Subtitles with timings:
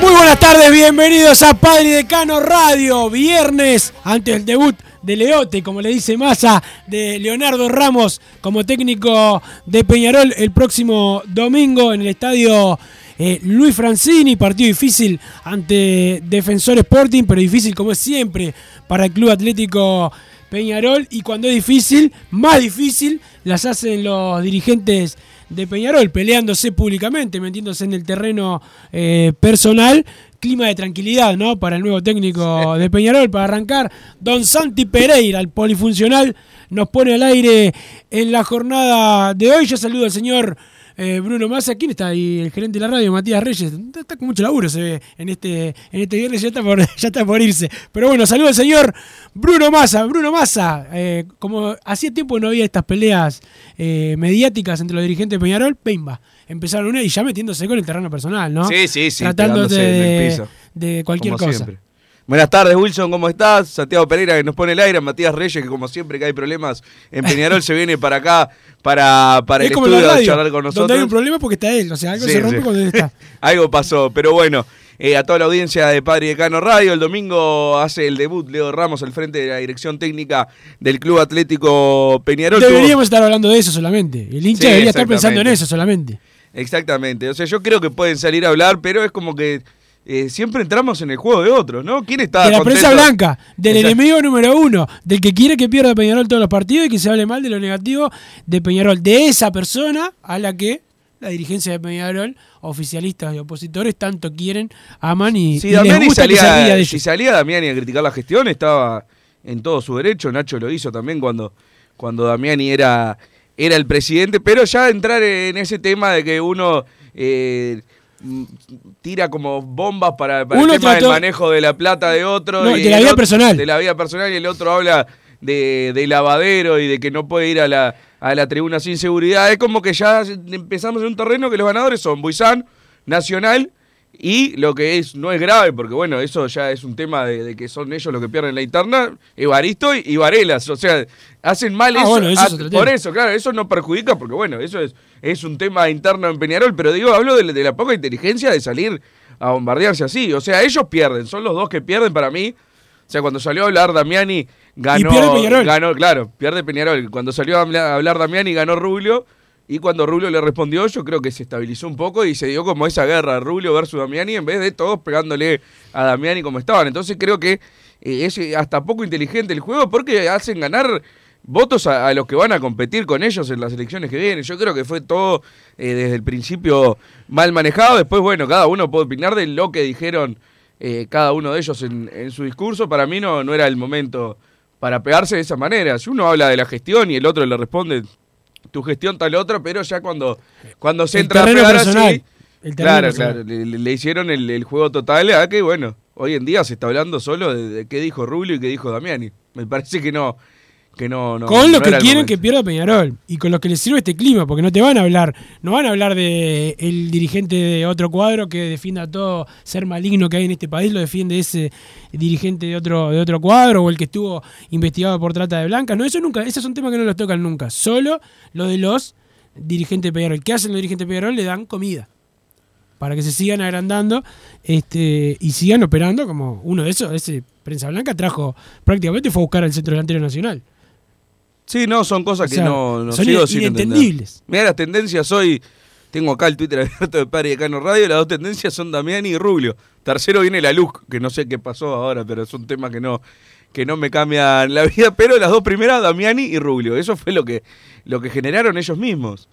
[0.00, 3.10] Muy buenas tardes, bienvenidos a Padre Decano Radio.
[3.10, 9.42] Viernes, antes del debut de Leote, como le dice Massa, de Leonardo Ramos como técnico
[9.66, 12.78] de Peñarol el próximo domingo en el estadio
[13.18, 14.36] eh, Luis Francini.
[14.36, 18.54] Partido difícil ante Defensor Sporting, pero difícil como es siempre
[18.86, 20.12] para el Club Atlético
[20.48, 21.08] Peñarol.
[21.10, 25.18] Y cuando es difícil, más difícil las hacen los dirigentes
[25.48, 28.60] de Peñarol, peleándose públicamente, metiéndose en el terreno
[28.92, 30.04] eh, personal.
[30.40, 31.58] Clima de tranquilidad, ¿no?
[31.58, 33.90] Para el nuevo técnico de Peñarol, para arrancar.
[34.20, 36.36] Don Santi Pereira, el polifuncional,
[36.70, 37.74] nos pone al aire
[38.10, 39.66] en la jornada de hoy.
[39.66, 40.56] Yo saludo al señor
[40.98, 41.76] eh, Bruno Massa.
[41.76, 42.40] ¿Quién está ahí?
[42.40, 43.72] El gerente de la radio, Matías Reyes.
[43.96, 46.42] Está, con mucho laburo, se ve, en este, en este viernes.
[46.42, 47.70] Ya está, por, ya está por irse.
[47.92, 48.92] Pero bueno, saludo al señor
[49.32, 50.04] Bruno Massa.
[50.04, 53.40] Bruno Massa, eh, como hacía tiempo que no había estas peleas
[53.78, 56.20] eh, mediáticas entre los dirigentes de Peñarol, pimba.
[56.48, 58.66] Empezaron una y ya metiéndose con el terreno personal, ¿no?
[58.66, 60.44] Sí, sí, sí, Tratándote
[60.74, 61.64] de, cualquier como cosa.
[61.64, 61.87] siempre.
[62.28, 63.70] Buenas tardes, Wilson, ¿cómo estás?
[63.70, 66.82] Santiago Pereira que nos pone el aire, Matías Reyes, que como siempre que hay problemas
[67.10, 68.50] en Peñarol se viene para acá
[68.82, 70.88] para, para es el como estudio a charlar con nosotros.
[70.88, 71.90] donde hay un problema porque está él.
[71.90, 72.62] O sea, algo Sí, se rompe sí.
[72.62, 73.10] cuando él está.
[73.40, 74.66] Algo pasó, pero bueno,
[74.98, 78.46] eh, a toda la audiencia de Padre y Decano Radio, el domingo hace el debut
[78.50, 80.48] Leo Ramos al frente de la dirección técnica
[80.80, 82.60] del Club Atlético Peñarol.
[82.60, 84.28] Deberíamos estar hablando de eso solamente.
[84.30, 86.20] El hincha Sí, debería estar pensando en eso solamente.
[86.52, 89.62] Exactamente, o sea, yo creo que pueden salir a hablar, pero es como que
[90.10, 92.02] eh, siempre entramos en el juego de otros, ¿no?
[92.02, 92.80] ¿Quién está de la contento?
[92.80, 93.92] prensa blanca, del Exacto.
[93.92, 97.10] enemigo número uno, del que quiere que pierda Peñarol todos los partidos y que se
[97.10, 98.10] hable mal de lo negativo
[98.46, 99.02] de Peñarol.
[99.02, 100.80] De esa persona a la que
[101.20, 105.98] la dirigencia de Peñarol, oficialistas y opositores, tanto quieren, aman y, Si y les que
[105.98, 109.04] ría salía, de si salía Damiani a criticar la gestión, estaba
[109.44, 110.32] en todo su derecho.
[110.32, 111.52] Nacho lo hizo también cuando,
[111.98, 113.18] cuando Damiani era,
[113.58, 114.40] era el presidente.
[114.40, 117.82] Pero ya entrar en ese tema de que uno eh,
[119.00, 122.64] tira como bombas para, el tema trató- del manejo de la plata de otro.
[122.64, 123.56] No, y de la vida otro- personal.
[123.56, 125.06] De la vida personal y el otro habla
[125.40, 128.98] de, de lavadero y de que no puede ir a la, a la tribuna sin
[128.98, 129.50] seguridad.
[129.52, 132.66] Es como que ya empezamos en un terreno que los ganadores son Buizán,
[133.06, 133.70] Nacional
[134.20, 137.44] y lo que es no es grave, porque bueno, eso ya es un tema de,
[137.44, 140.68] de que son ellos los que pierden la interna, Evaristo y, y Varelas.
[140.68, 141.06] O sea,
[141.42, 142.08] hacen mal Ah, eso.
[142.10, 144.94] bueno, eso a- es otro por eso, claro, eso no perjudica, porque bueno, eso es,
[145.22, 148.50] es un tema interno en Peñarol, pero digo, hablo de, la- de la poca inteligencia
[148.50, 149.00] de salir
[149.38, 150.32] a bombardearse así.
[150.32, 152.54] O sea, ellos pierden, son los dos que pierden para mí.
[153.06, 155.10] O sea, cuando salió a hablar Damiani, ganó.
[155.10, 155.64] pierde Peñarol.
[155.64, 157.08] Ganó, claro, pierde Peñarol.
[157.10, 159.24] Cuando salió a hablar Damiani, ganó Rubio.
[159.70, 162.64] Y cuando Rubio le respondió, yo creo que se estabilizó un poco y se dio
[162.64, 165.60] como esa guerra Rubio versus Damiani en vez de todos pegándole
[165.92, 166.86] a Damiani como estaban.
[166.86, 167.60] Entonces creo que
[168.00, 171.02] eh, es hasta poco inteligente el juego porque hacen ganar
[171.42, 174.42] votos a, los que van a competir con ellos en las elecciones que vienen.
[174.42, 175.42] Yo creo que fue todo
[175.76, 176.96] eh, desde el principio
[177.28, 177.98] mal manejado.
[177.98, 180.38] Después, bueno, cada uno puede opinar de lo que dijeron
[180.80, 182.88] eh, cada uno de ellos en, en su discurso.
[182.88, 184.38] Para mí no, no era el momento
[184.78, 185.98] para pegarse de esa manera.
[185.98, 188.02] Si uno habla de la gestión y el otro le responde
[188.70, 190.38] tu gestión tal otra, pero ya cuando,
[190.78, 192.06] cuando se El entra a pegar personal.
[192.08, 192.22] así,
[192.62, 193.32] El claro, personal.
[193.34, 196.64] claro, le, le- le hicieron el, el juego total a que, bueno, hoy en día
[196.64, 199.30] se está hablando solo de, de qué dijo Rubio y qué dijo Damiani.
[199.54, 200.36] Me parece que no,
[200.98, 203.70] que no, no con los no que quieren que pierda Peñarol y con los que
[203.70, 206.76] les sirve este clima, porque no te van a hablar, no van a hablar de
[206.78, 210.92] el dirigente de otro cuadro que defienda todo ser maligno que hay en este país,
[210.92, 211.72] lo defiende ese
[212.12, 215.96] dirigente de otro de otro cuadro o el que estuvo investigado por trata de blancas.
[215.96, 217.70] No, eso nunca, esos son temas que no los tocan nunca.
[217.70, 218.20] Solo
[218.52, 219.14] lo de los
[219.54, 220.42] dirigentes de Peñarol.
[220.42, 221.34] ¿Qué hacen los dirigentes de Peñarol?
[221.34, 222.08] Le dan comida
[222.98, 224.24] para que se sigan agrandando
[224.64, 229.44] este, y sigan operando como uno de esos, ese Prensa Blanca trajo prácticamente fue a
[229.44, 230.62] buscar al centro delantero nacional.
[231.68, 234.42] Sí, no, son cosas O que no, no son sigo sin inentendibles.
[234.46, 235.62] Mira las tendencias hoy.
[236.10, 238.08] Tengo acá el Twitter abierto de Padre de Cano Radio.
[238.08, 239.76] Las dos tendencias son Damiani y Rubio.
[240.02, 243.02] Tercero viene la luz, que no sé qué pasó ahora, pero es un tema que
[243.02, 243.20] no,
[243.74, 245.14] que no me cambian la vida.
[245.14, 246.96] Pero las dos primeras, Damiani y Rubio.
[246.96, 247.62] Eso fue lo que,
[248.06, 249.46] lo que generaron ellos mismos.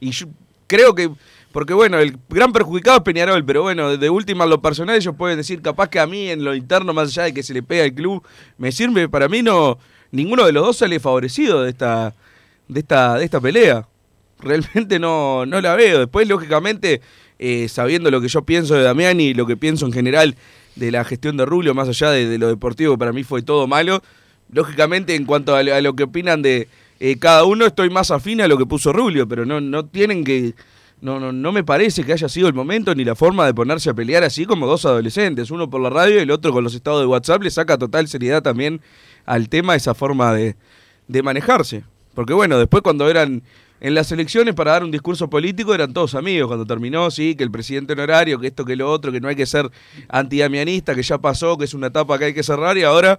[0.00, 0.26] Y yo
[0.66, 1.10] creo que.
[1.50, 5.36] Porque bueno, el gran perjudicado es Peñarol, pero bueno, de última lo personal ellos pueden
[5.36, 7.84] decir, capaz que a mí en lo interno, más allá de que se le pega
[7.84, 8.24] al club,
[8.58, 9.78] me sirve, para mí no,
[10.10, 12.14] ninguno de los dos sale favorecido de esta,
[12.68, 13.86] de esta, de esta pelea.
[14.40, 16.00] Realmente no, no la veo.
[16.00, 17.00] Después, lógicamente,
[17.38, 20.34] eh, sabiendo lo que yo pienso de Damiani y lo que pienso en general
[20.76, 24.02] de la gestión de Rubio, más allá de, lo deportivo, para mí fue todo malo,
[24.52, 26.68] lógicamente en cuanto a, lo- a lo que opinan de
[27.00, 30.24] eh, cada uno, estoy más afín a lo que puso Rubio, pero no, no tienen
[30.24, 30.54] que...
[31.00, 33.90] No, no, no me parece que haya sido el momento ni la forma de ponerse
[33.90, 36.74] a pelear así como dos adolescentes, uno por la radio y el otro con los
[36.74, 38.80] estados de WhatsApp, le saca total seriedad también
[39.26, 40.56] al tema esa forma de,
[41.08, 41.84] de manejarse.
[42.14, 43.42] Porque bueno, después cuando eran
[43.80, 46.46] en las elecciones para dar un discurso político eran todos amigos.
[46.48, 49.36] Cuando terminó, sí, que el presidente honorario, que esto, que lo otro, que no hay
[49.36, 49.70] que ser
[50.08, 53.18] antidamianista, que ya pasó, que es una etapa que hay que cerrar y ahora,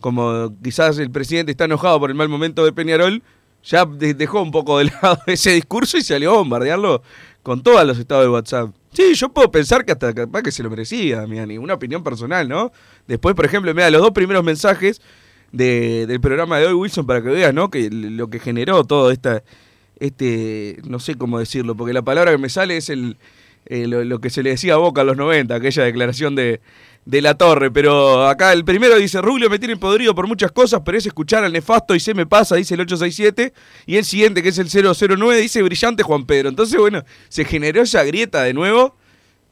[0.00, 3.22] como quizás el presidente está enojado por el mal momento de Peñarol,
[3.64, 7.02] ya de- dejó un poco de lado ese discurso y salió a bombardearlo
[7.42, 8.70] con todos los estados de WhatsApp.
[8.92, 12.48] Sí, yo puedo pensar que hasta capaz que se lo merecía, Damiani, una opinión personal,
[12.48, 12.72] ¿no?
[13.06, 15.02] Después, por ejemplo, mira, los dos primeros mensajes
[15.56, 17.70] de- del programa de hoy, Wilson, para que veas, ¿no?
[17.70, 19.42] Que lo que generó todo esta,
[19.98, 23.16] este, no sé cómo decirlo, porque la palabra que me sale es el,
[23.66, 26.60] eh, lo, que se le decía a Boca a los 90, aquella declaración de,
[27.04, 30.82] de la torre, pero acá el primero dice, Rubio me tiene podrido por muchas cosas,
[30.84, 33.52] pero es escuchar al nefasto y se me pasa, dice el 867,
[33.86, 36.48] y el siguiente, que es el 009, dice brillante Juan Pedro.
[36.48, 38.94] Entonces, bueno, se generó esa grieta de nuevo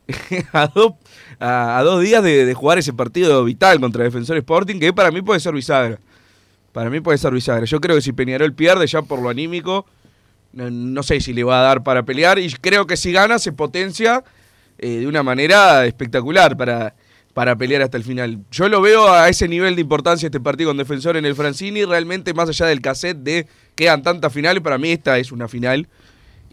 [0.52, 0.92] a, dos,
[1.40, 5.40] a, dos días de, jugar ese partido vital contra Defensor Sporting, que para mí puede
[5.40, 5.98] ser bisagra.
[6.72, 7.64] Para mí puede ser bisagra.
[7.64, 9.86] Yo creo que si Peñarol pierde ya por lo anímico,
[10.52, 13.38] no, no sé si le va a dar para pelear, y creo que si gana
[13.38, 14.24] se potencia
[14.78, 16.94] eh, de una manera espectacular para,
[17.32, 18.40] para pelear hasta el final.
[18.50, 21.84] Yo lo veo a ese nivel de importancia este partido con Defensor en el Francini,
[21.84, 23.46] realmente más allá del cassette de
[23.76, 25.86] quedan tantas finales, para mí esta es una final.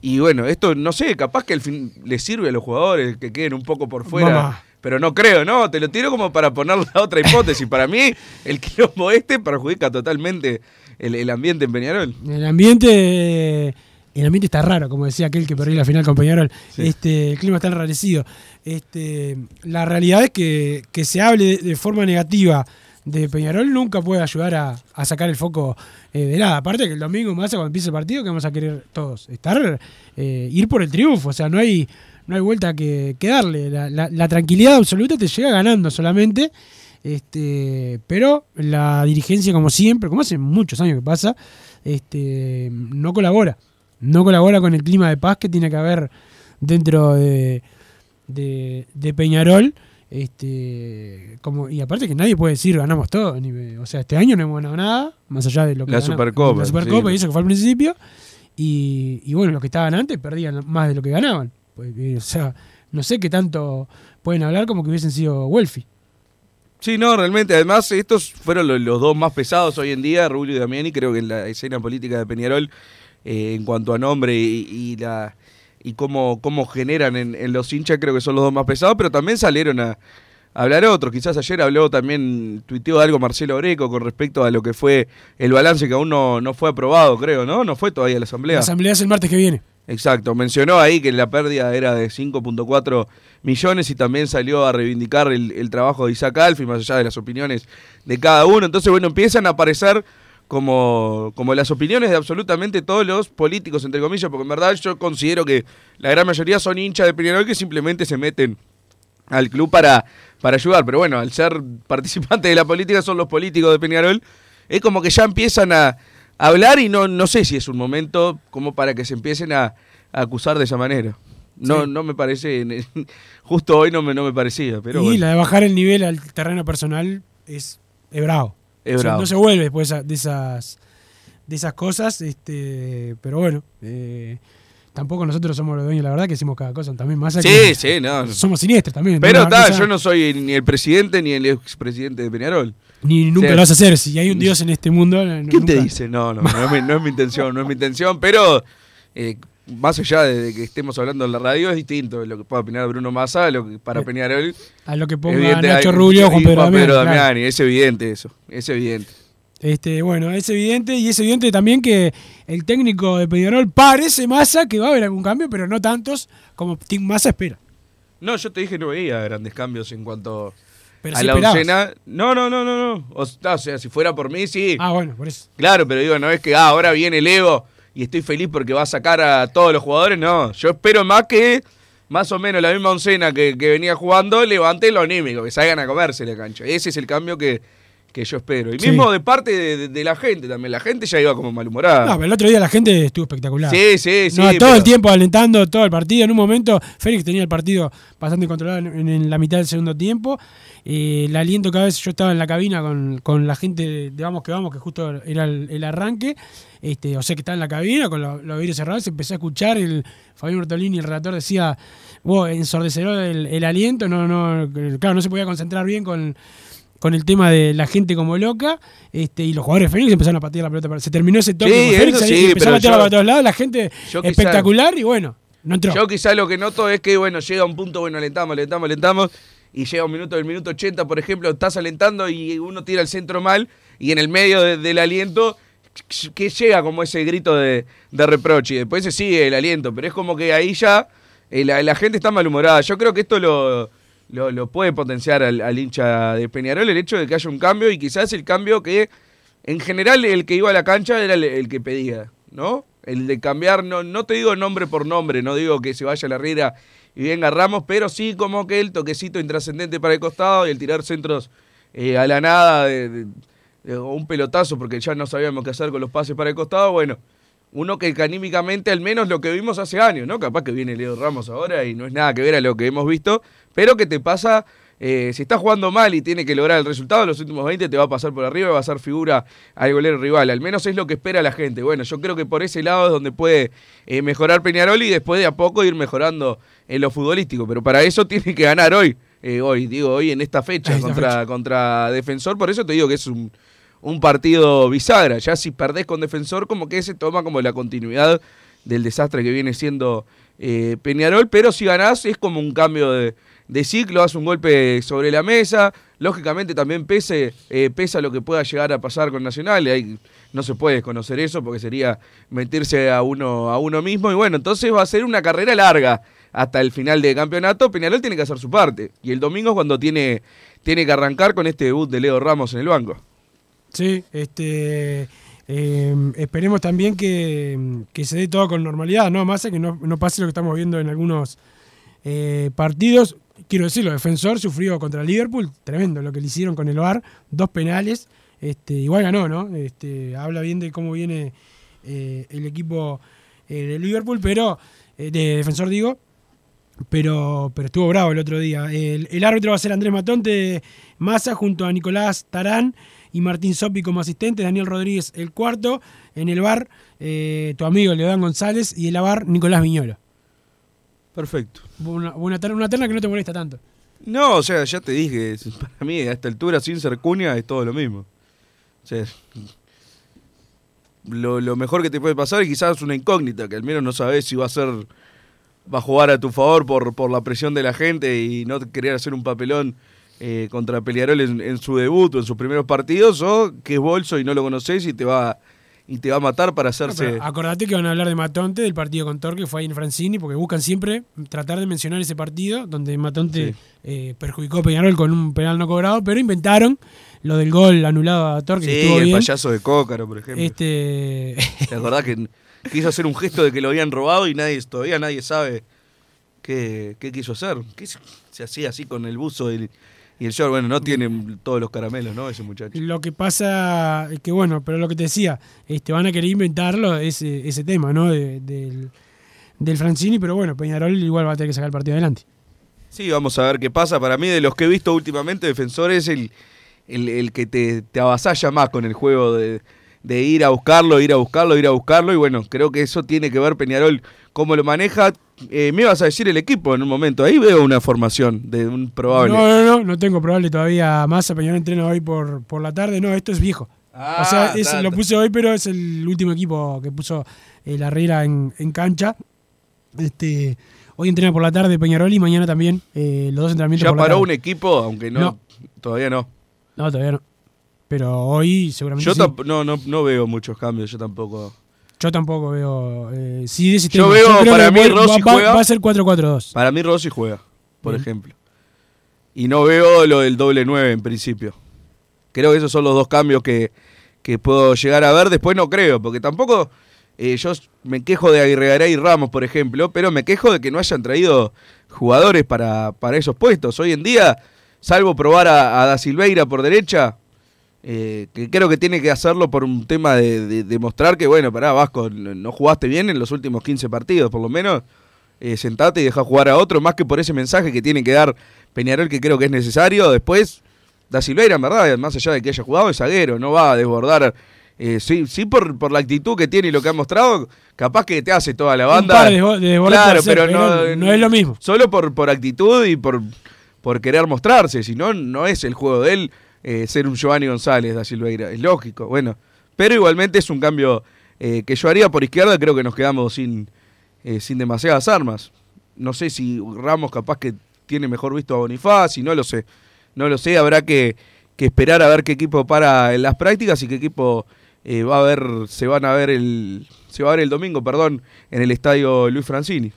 [0.01, 3.31] Y bueno, esto no sé, capaz que al fin le sirve a los jugadores que
[3.31, 4.63] queden un poco por fuera.
[4.81, 5.69] Pero no creo, ¿no?
[5.69, 7.67] Te lo tiro como para poner la otra hipótesis.
[7.67, 8.13] Para mí,
[8.43, 10.61] el quilombo este perjudica totalmente
[10.99, 12.15] el, el ambiente en Peñarol.
[12.27, 13.75] El ambiente
[14.13, 16.51] el ambiente está raro, como decía aquel que perdió la final con Peñarol.
[16.77, 18.25] Este, el clima está enrarecido.
[18.65, 22.65] Este, la realidad es que, que se hable de, de forma negativa
[23.05, 25.77] de Peñarol nunca puede ayudar a, a sacar el foco
[26.13, 26.57] eh, de nada.
[26.57, 29.79] Aparte que el domingo más cuando empiece el partido que vamos a querer todos estar
[30.17, 31.87] eh, ir por el triunfo, o sea, no hay
[32.27, 33.69] no hay vuelta que, que darle.
[33.69, 36.51] La, la- la tranquilidad absoluta te llega ganando solamente.
[37.03, 41.35] Este, pero la dirigencia, como siempre, como hace muchos años que pasa,
[41.83, 43.57] este, no colabora.
[43.99, 46.09] No colabora con el clima de paz que tiene que haber
[46.59, 47.63] dentro de,
[48.27, 49.73] de, de Peñarol.
[50.09, 53.39] Este, como, y aparte que nadie puede decir ganamos todo.
[53.39, 55.99] ni- o sea, este año no hemos ganado nada, más allá de lo que La
[55.99, 57.13] ganamos- Supercopa, La Supercopa sí.
[57.13, 57.95] y eso que fue al principio.
[58.55, 61.51] Y, y bueno, los que estaban antes perdían más de lo que ganaban.
[61.75, 62.53] Pues, o sea,
[62.91, 63.87] no sé qué tanto
[64.21, 65.85] pueden hablar como que hubiesen sido Welfi.
[66.79, 67.53] Sí, no, realmente.
[67.53, 70.91] Además, estos fueron lo- los, dos más pesados hoy en día, Rubio y Damiani.
[70.91, 72.69] Creo que en la escena política de Peñarol,
[73.23, 75.35] eh, en cuanto a nombre y, y la
[75.83, 78.95] y cómo, cómo generan en, en los hinchas, creo que son los dos más pesados,
[78.97, 79.97] pero también salieron a, a
[80.63, 81.11] hablar otros.
[81.11, 85.07] Quizás ayer habló también, tuiteó algo Marcelo Greco con respecto a lo que fue
[85.39, 87.63] el balance que aún no, no fue aprobado, creo, ¿no?
[87.63, 88.57] No fue todavía la asamblea.
[88.57, 89.61] La asamblea es el martes que viene.
[89.87, 93.07] Exacto, mencionó ahí que la pérdida era de 5.4
[93.43, 97.17] millones y también salió a reivindicar el, trabajo de Isaac Alfi, más allá de las
[97.17, 97.67] opiniones
[98.05, 98.65] de cada uno.
[98.65, 100.05] Entonces, bueno, empiezan a aparecer
[100.47, 104.97] como, como las opiniones de absolutamente todos los políticos, entre comillas, porque en verdad yo
[104.99, 105.65] considero que
[105.97, 108.57] la gran mayoría son hinchas de Peñarol que simplemente se meten
[109.27, 110.05] al club para,
[110.41, 110.85] para ayudar.
[110.85, 114.21] Pero bueno, al ser participantes de la política son los políticos de Peñarol,
[114.69, 115.97] es como que ya empiezan a
[116.49, 119.63] hablar y no, no sé si es un momento como para que se empiecen a,
[120.11, 121.17] a acusar de esa manera.
[121.57, 121.89] No, Sí.
[121.91, 122.65] no me parece,
[123.43, 126.03] justo hoy no me, no me parecía, pero y bueno, la de bajar el nivel
[126.03, 127.79] al terreno personal es,
[128.11, 128.55] es bravo.
[128.83, 129.21] es O sea, bravo.
[129.21, 130.79] no se vuelve después de esa- de esas
[131.47, 134.37] de esas cosas, este, pero bueno, eh,
[134.93, 137.75] tampoco nosotros somos los dueños, la verdad, que hicimos cada cosa también más Sí, que
[137.75, 138.25] sí, no.
[138.27, 139.19] somos siniestros también.
[139.19, 139.43] Pero ¿no?
[139.43, 142.73] está, yo no soy ni el presidente ni el expresidente de Peñarol.
[143.03, 143.53] Ni nunca Sí.
[143.55, 145.23] lo vas a hacer, si hay un Dios en este mundo.
[145.25, 146.07] no- ¿Quién te dice?
[146.07, 148.63] No, no, no es, mi, no es mi intención, no es mi intención, pero
[149.15, 149.37] eh,
[149.79, 152.87] más allá de, que estemos hablando en la radio es distinto lo que pueda opinar
[152.87, 154.55] Bruno Massa, lo que para Eh, Peñarol.
[154.85, 157.05] A lo que ponga evidente, Nacho hay- Rubio, Juan Pedro Damiani, claro.
[157.05, 159.11] Damiani, es evidente eso, es evidente.
[159.61, 162.11] Este, bueno, es evidente y es evidente también que
[162.47, 166.29] el técnico de Peñarol parece Massa que va a haber algún cambio, pero no tantos
[166.55, 167.59] como Tim Massa espera.
[168.19, 170.53] No, yo te dije no veía grandes cambios en cuanto
[171.01, 171.55] Pero a sí la esperabas.
[171.57, 171.93] oncena.
[172.05, 173.07] No, no, no, no, no.
[173.13, 174.77] O, o sea, si fuera por mí, sí.
[174.79, 175.49] Ah, bueno, por eso.
[175.57, 178.73] Claro, pero digo, no es que ah, ahora viene el Evo y estoy feliz porque
[178.73, 180.17] va a sacar a todos los jugadores.
[180.17, 181.63] No, yo espero más que
[182.09, 185.79] más o menos la misma oncena que, que venía jugando levante lo anímico, que salgan
[185.79, 186.65] a comerse la cancha.
[186.65, 187.61] Ese es el cambio que,
[188.11, 188.73] que yo espero.
[188.73, 188.89] Y Sí.
[188.89, 190.71] mismo de parte de, de- de la gente también.
[190.71, 192.05] La gente ya iba como malhumorada.
[192.05, 193.71] No, pero el otro día la gente estuvo espectacular.
[193.71, 194.37] Sí, sí, sí.
[194.37, 196.25] No, todo pero- el tiempo alentando todo el partido.
[196.25, 199.95] En un momento, Félix tenía el partido bastante controlado en, en la mitad del segundo
[199.95, 200.39] tiempo.
[200.83, 204.23] Eh, el aliento cada vez, yo estaba en la cabina con, con la gente de
[204.23, 206.35] Vamos que Vamos, que justo era el, el arranque.
[206.81, 209.03] Este, o sea que estaba en la cabina con los, vidrios cerrados.
[209.03, 209.77] Se empezó a escuchar.
[209.77, 210.03] El
[210.33, 211.77] Fabián Bertolini, el relator, decía:
[212.23, 214.07] wow, ensordecedor el, el aliento.
[214.09, 214.67] No, no,
[214.99, 216.35] claro, no se podía concentrar bien con
[217.01, 218.79] con el tema de la gente como loca,
[219.11, 220.87] este, y los jugadores de Fénix empezaron a patear la pelota.
[220.87, 222.97] para- Se terminó ese toque Sí, con Fénix, ahí sí, empezó a pero patear yo-
[222.99, 225.95] para todos lados, la gente quizá- espectacular y bueno, no entró.
[225.95, 229.31] Yo quizá lo que noto es que, bueno, llega un punto, bueno, alentamos, alentamos, alentamos,
[229.73, 233.07] y llega un minuto del minuto 80, por ejemplo, estás alentando y uno tira el
[233.07, 233.67] centro mal,
[233.97, 235.57] y en el medio de- del aliento,
[236.35, 240.07] que llega como ese grito de, de reproche, y después se sigue el aliento, pero
[240.07, 241.07] es como que ahí ya
[241.49, 242.79] eh, la, la gente está malhumorada.
[242.81, 243.89] Yo creo que esto lo,
[244.31, 247.91] lo, lo puede potenciar al, hincha de Peñarol, el hecho de que haya un cambio,
[247.91, 249.09] y quizás el cambio que,
[249.63, 252.85] en general, el que iba a la cancha era el, que pedía, ¿no?
[253.03, 256.27] El de cambiar, no, no te digo nombre por nombre, no digo que se vaya
[256.27, 256.75] la Riera
[257.15, 260.79] y venga Ramos, pero sí como que el toquecito intrascendente para el costado y el
[260.79, 261.49] tirar centros
[261.93, 263.27] eh, a la nada, de,
[263.83, 267.17] un pelotazo, porque ya no sabíamos qué hacer con los pases para el costado, bueno,
[267.73, 270.39] uno que, que anímicamente al menos lo que vimos hace años, ¿no?
[270.39, 272.87] Capaz que viene Leo Ramos ahora y no es nada que ver a lo que
[272.87, 273.41] hemos visto,
[273.73, 274.65] pero que te pasa,
[274.99, 277.97] eh, si está jugando mal y tiene que lograr el resultado, los últimos 20 te
[277.97, 280.85] va a pasar por arriba y va a ser figura al golero rival, al menos
[280.85, 281.81] es lo que espera la gente.
[281.81, 283.71] Bueno, yo creo que por ese lado es donde puede
[284.05, 286.59] eh, mejorar Peñarol y después de a poco ir mejorando
[286.89, 290.41] en lo futbolístico, pero para eso tiene que ganar hoy, eh, hoy, digo, hoy en
[290.41, 291.45] esta fecha, Esta contra, fecha.
[291.45, 293.49] contra Defensor, por eso te digo que es un,
[294.01, 295.37] un partido bisagra.
[295.37, 298.41] Ya si perdés con Defensor, como que se toma como la continuidad
[298.85, 300.25] del desastre que viene siendo
[300.63, 303.33] eh, Peñarol, pero si ganás es como un cambio de,
[303.83, 308.63] ciclo, hace un golpe sobre la mesa, lógicamente también pese, eh, pesa lo que pueda
[308.63, 310.19] llegar a pasar con Nacional, ahí
[310.51, 314.57] no se puede desconocer eso porque sería meterse a uno, a uno mismo, y bueno,
[314.57, 318.41] entonces va a ser una carrera larga hasta el final de campeonato, Peñarol tiene que
[318.41, 320.43] hacer su parte, y el domingo es cuando tiene,
[320.83, 323.17] tiene que arrancar con este debut de Leo Ramos en el banco.
[323.93, 325.27] Sí, este,
[325.67, 329.43] eh, esperemos también que, que se dé todo con normalidad, ¿no?
[329.45, 331.57] Más que no, no pase lo que estamos viendo en algunos
[332.23, 333.35] eh, partidos.
[333.67, 337.21] Quiero decirlo, Defensor sufrió contra Liverpool, tremendo lo que le hicieron con el VAR,
[337.51, 338.27] dos penales,
[338.59, 339.75] este, igual ganó, ¿no?
[339.75, 341.53] Este, habla bien de cómo viene
[342.03, 343.19] eh, el equipo
[343.67, 344.79] eh, de Liverpool, pero,
[345.17, 346.17] de Defensor digo,
[347.09, 348.91] pero, pero estuvo bravo el otro día.
[348.91, 350.81] El, el árbitro va a ser Andrés Matonte
[351.17, 352.95] Massa junto a Nicolás Tarán
[353.33, 356.01] y Martín Sopi como asistente, Daniel Rodríguez el cuarto,
[356.35, 360.17] en el bar eh, tu amigo Leodán González y en la bar Nicolás Viñolo.
[361.35, 361.81] Perfecto.
[362.03, 363.79] Una, una, terna, una terna que no te molesta tanto.
[364.25, 367.65] No, o sea, ya te dije, para mí a esta altura sin ser cuña es
[367.65, 368.25] todo lo mismo.
[369.03, 369.25] O sea,
[371.27, 374.11] lo, lo mejor que te puede pasar es quizás una incógnita, que al menos no
[374.11, 374.87] sabes si va a ser,
[375.91, 378.79] va a jugar a tu favor por, por la presión de la gente y no
[378.91, 379.95] querer hacer un papelón
[380.43, 383.99] eh, contra Peliarol en, en su debut o en sus primeros partidos, o que es
[383.99, 385.59] bolso y no lo conoces y te va
[386.07, 387.23] y te va a matar para No, hacerse...
[387.33, 389.85] pero acordate que van a hablar de Matonte, del partido con Torque, que fue ahí
[389.85, 393.79] en Francini, porque buscan siempre tratar de mencionar ese partido donde Matonte Sí.
[394.03, 396.97] eh, perjudicó a Peñarol con un penal no cobrado, pero inventaron
[397.43, 399.37] lo del gol anulado a Torque, que sí, estuvo el bien.
[399.37, 400.63] payaso de Cócaro, por ejemplo.
[400.63, 401.55] Este,
[401.87, 402.47] ¿Te acordás que
[402.91, 405.83] quiso hacer un gesto de que lo habían robado y nadie todavía nadie sabe
[406.61, 407.77] qué, qué quiso hacer?
[407.95, 409.89] ¿Qué se, hacía así con el buzo y,
[410.41, 410.71] y el short?
[410.71, 411.29] Bueno, no tiene
[411.61, 412.49] todos los caramelos, ¿no?
[412.49, 412.91] Ese muchacho.
[412.99, 416.49] Lo que pasa es que, bueno, pero lo que te decía, este, van a querer
[416.49, 418.31] inventarlo ese, ese tema, ¿no?
[418.31, 419.11] De- del,
[419.77, 422.41] del Francini, pero bueno, Peñarol igual va a tener que sacar el partido adelante.
[423.09, 424.19] Sí, vamos a ver qué pasa.
[424.19, 426.51] Para mí, de los que he visto últimamente, Defensor es el,
[427.07, 429.81] el, el que te, te avasalla más con el juego de,
[430.23, 432.33] de ir a buscarlo, ir a buscarlo, ir a buscarlo.
[432.33, 434.21] Y bueno, creo que eso tiene que ver Peñarol
[434.53, 435.33] cómo lo maneja.
[435.69, 437.43] Eh, me ibas a decir el equipo en un momento.
[437.43, 439.53] Ahí veo una formación de un probable.
[439.53, 441.47] No, no, no, no tengo probable todavía más.
[441.51, 443.21] Peñarol entrena hoy por, por la tarde.
[443.21, 443.89] No, esto es viejo.
[444.13, 447.45] o sea, Ah, es- ta, lo puse hoy, pero es el último equipo que puso
[447.85, 449.35] eh, la regla en, en cancha.
[450.17, 450.77] Este,
[451.15, 454.17] hoy entrena por la tarde Peñarol y mañana también eh, los dos entrenamientos Ya por
[454.17, 454.43] la paró tarde.
[454.43, 455.57] un equipo, aunque no, No.
[456.01, 456.47] todavía no.
[456.97, 457.41] No, todavía no.
[458.07, 459.41] Pero hoy seguramente Yo sí.
[459.65, 461.73] no, no, no veo muchos cambios, yo tampoco.
[462.21, 463.31] Yo tampoco veo.
[463.33, 466.73] Eh, de Yo veo, para que mí, va- Rossi va, juega- va a ser 4-4-2.
[466.73, 467.59] Para mí Rossi juega,
[468.01, 468.53] por ejemplo.
[469.55, 471.73] Y no veo lo del doble 9 en principio.
[472.51, 473.91] Creo que esos son los dos cambios que,
[474.43, 475.49] que puedo llegar a ver.
[475.49, 476.89] Después no creo, porque tampoco
[477.37, 477.71] eh, yo
[478.03, 481.23] me quejo de Aguirre y Ramos, por ejemplo, pero me quejo de que no hayan
[481.23, 481.73] traído
[482.09, 483.99] jugadores para, para esos puestos.
[483.99, 484.57] Hoy en día,
[484.99, 487.37] salvo probar a, a Da Silveira por derecha,
[488.03, 491.47] eh, que creo que tiene que hacerlo por un tema de, de- de mostrar que,
[491.47, 495.03] bueno, pará, Vasco, no jugaste bien en los últimos 15 partidos, por lo menos
[495.59, 498.31] eh, sentate y deja jugar a otro, más que por ese mensaje que tiene que
[498.31, 498.55] dar
[498.93, 500.31] Peñarol, que creo que es necesario.
[500.31, 500.81] Después,
[501.29, 503.95] Da Silveira, en verdad, más allá de que haya jugado, es zaguero, no va a
[503.95, 504.53] desbordar.
[504.99, 508.25] eh, sí, sí por, por la actitud que tiene y lo que ha mostrado, capaz
[508.25, 509.35] que te hace toda la banda.
[509.35, 511.77] par de de claro, pero, pero no, no es lo mismo.
[511.79, 513.41] Solo por, por actitud y por,
[514.01, 516.51] por querer mostrarse, si no, no es el juego de él
[516.83, 519.57] eh, ser un Giovanni González da Silveira, es lógico, bueno.
[519.95, 521.23] Pero igualmente es un cambio
[521.59, 523.89] eh, que yo haría por izquierda, creo que nos quedamos sin,
[524.43, 525.71] eh, sin demasiadas armas.
[526.15, 527.73] No sé si Ramos capaz que
[528.05, 529.85] tiene mejor visto a Bonifaz, y no lo sé.
[530.33, 531.35] No lo sé, habrá que,
[531.75, 534.65] que esperar a ver qué equipo para en las prácticas y qué equipo
[535.05, 538.41] va a ver, se van a ver el, se va a ver el domingo, perdón,
[538.69, 540.13] en el estadio Luis Francini.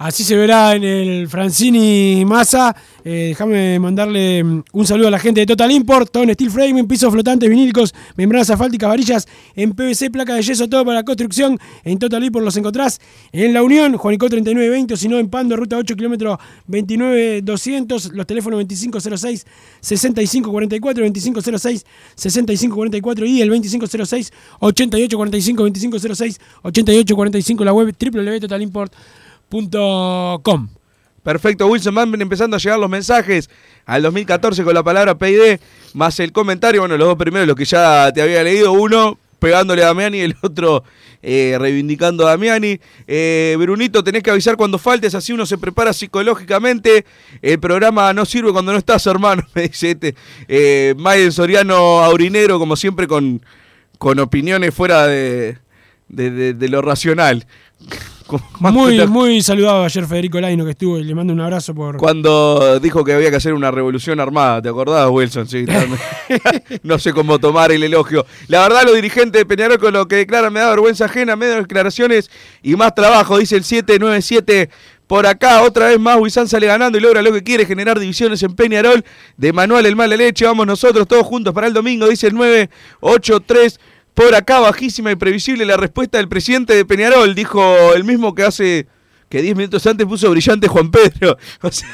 [0.00, 2.74] Así se verá en el Francini Massa.
[3.04, 6.50] Eh, déjame mandarle mm, un saludo a la gente de Total Import, todo en steel
[6.50, 11.04] framing, pisos flotantes, vinílicos, membranas asfálticas, varillas en PVC, placa de yeso, todo para la
[11.04, 11.58] construcción.
[11.84, 12.98] En Total Import los encontrás
[13.30, 18.26] en La Unión, Juanico 3920, o si no en Pando, ruta 8, kilómetro 29200, los
[18.26, 19.46] teléfonos 2506
[19.82, 29.19] 6544, 2506 6544 y el 2506 8845, 2506 8845, la web www.totalimport.com.
[31.22, 33.50] Perfecto, Wilson, van empezando a llegar los mensajes
[33.84, 35.58] al 2014 con la palabra PID,
[35.92, 39.82] más el comentario, bueno, los dos primeros, los que ya te había leído, uno pegándole
[39.82, 40.82] a Damiani y el otro
[41.22, 42.78] eh, reivindicando a Damiani.
[43.06, 47.04] Eh, Brunito, tenés que avisar cuando faltes, así uno se prepara psicológicamente.
[47.42, 50.14] El programa no sirve cuando no estás, hermano, me dice este.
[50.48, 53.44] Eh, Maiden Soriano Aurinero, como siempre, con,
[53.98, 55.58] con opiniones fuera de-
[56.08, 57.46] de lo racional.
[58.60, 61.96] Muy, muy saludado ayer Federico Laino que estuvo y le mando un abrazo por.
[61.96, 65.48] Cuando dijo que había que hacer una revolución armada, ¿te acordás, Wilson?
[65.48, 65.64] Sí,
[66.82, 68.26] no sé cómo tomar el elogio.
[68.48, 71.56] La verdad, los dirigentes de Peñarol con lo que declaran me da vergüenza ajena, menos
[71.58, 72.30] declaraciones
[72.62, 74.70] y más trabajo, dice el 797.
[75.10, 78.44] Por acá, otra vez más, Huizán sale ganando y logra lo que quiere, generar divisiones
[78.44, 79.04] en Peñarol.
[79.36, 83.80] De Manuel el Mala Leche, vamos nosotros todos juntos para el domingo, dice el 983.
[84.14, 88.42] Por acá, bajísima y previsible la respuesta del presidente de Peñarol, dijo el mismo que
[88.42, 88.86] hace
[89.28, 91.36] que 10 minutos antes puso brillante Juan Pedro.
[91.62, 91.88] O sea,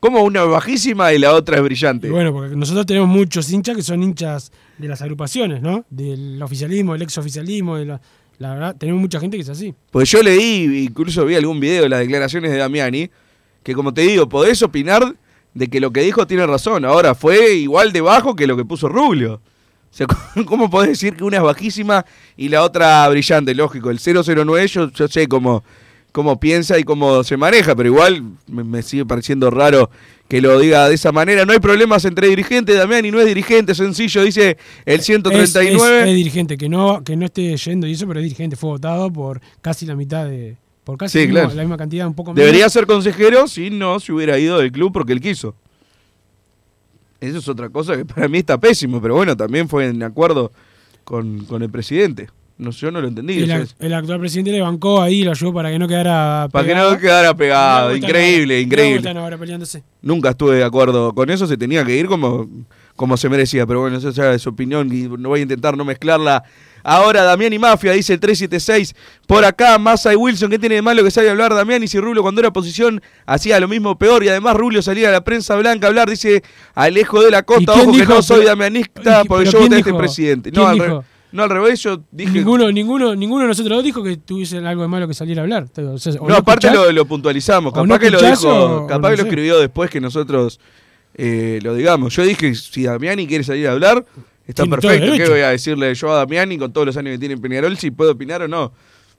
[0.00, 2.08] como una bajísima y la otra es brillante.
[2.08, 5.84] Y bueno, porque nosotros tenemos muchos hinchas que son hinchas de las agrupaciones, ¿no?
[5.90, 8.00] Del oficialismo, del exoficialismo, de la,
[8.38, 9.74] la verdad, tenemos mucha gente que es así.
[9.90, 13.10] Pues yo leí, incluso vi algún video de las declaraciones de Damiani,
[13.62, 15.16] que como te digo, podés opinar
[15.54, 16.84] de que lo que dijo tiene razón.
[16.84, 19.40] Ahora, fue igual de bajo que lo que puso Rubio.
[19.92, 20.06] O sea,
[20.44, 22.04] ¿cómo podés decir que una es bajísima
[22.36, 23.54] y la otra brillante?
[23.54, 25.64] Lógico, el 009 yo, yo sé cómo,
[26.12, 29.90] cómo piensa y cómo se maneja, pero igual me, me sigue pareciendo raro
[30.28, 31.44] que lo diga de esa manera.
[31.46, 35.96] No hay problemas entre dirigentes, Damiani no es dirigente, sencillo, dice el 139.
[35.96, 38.54] Es, es- es dirigente, que no, que no esté yendo y eso, pero es dirigente.
[38.56, 40.56] Fue votado por casi la mitad de.
[40.84, 41.54] Por casi Sí, mismo- claro.
[41.54, 42.44] la misma cantidad, un poco menos.
[42.44, 45.54] Debería ser consejero si no se hubiera ido del club porque él quiso.
[47.20, 50.52] Eso es otra cosa que para mí está pésimo, pero bueno, también fue en acuerdo
[51.04, 52.28] con, con el presidente.
[52.58, 53.38] No, yo no lo entendí.
[53.38, 56.48] El, actual presidente le bancó ahí, lo ayudó para que no quedara.
[56.50, 56.90] Para que pegado.
[56.90, 57.96] no quedara pegado.
[57.96, 58.96] Increíble, increíble.
[58.96, 59.84] están ahora peleándose.
[60.02, 62.48] Nunca estuve de acuerdo con eso, se tenía que ir como,
[62.96, 65.84] como se merecía, pero bueno, esa es su opinión y no voy a intentar no
[65.84, 66.42] mezclarla.
[66.90, 68.94] Ahora Damián y Mafia, dice el 376.
[69.26, 71.82] Por acá, Massa y Wilson, ¿qué tiene de malo que a hablar Damián?
[71.82, 75.12] Y si Rubio cuando era oposición hacía lo mismo peor y además Rubio salía a
[75.12, 76.42] la prensa blanca a hablar, dice
[76.74, 78.14] Alejo de la ¿Y Costa, ojo que dijo?
[78.14, 80.50] no soy damianista ¿y- porque yo voté a este presidente.
[80.50, 82.32] ¿Quién No al, no, revés, yo dije...
[82.32, 85.66] Ninguno, ninguno, ninguno de nosotros dijo que tuviesen algo de malo que saliera a hablar.
[85.76, 87.74] O sea, o No, aparte escuchás, lo, lo puntualizamos.
[87.74, 89.28] Capaz no que lo dijo, o- capaz no que lo sé.
[89.28, 90.58] escribió después que nosotros
[91.14, 92.14] eh, lo digamos.
[92.16, 94.06] Yo dije, si Damiani quiere salir a hablar,
[94.48, 95.12] Está perfecto.
[95.16, 97.76] ¿Qué voy a decirle yo a Damiani con todos los años que tiene en Peñarol
[97.76, 98.72] si puedo opinar o no?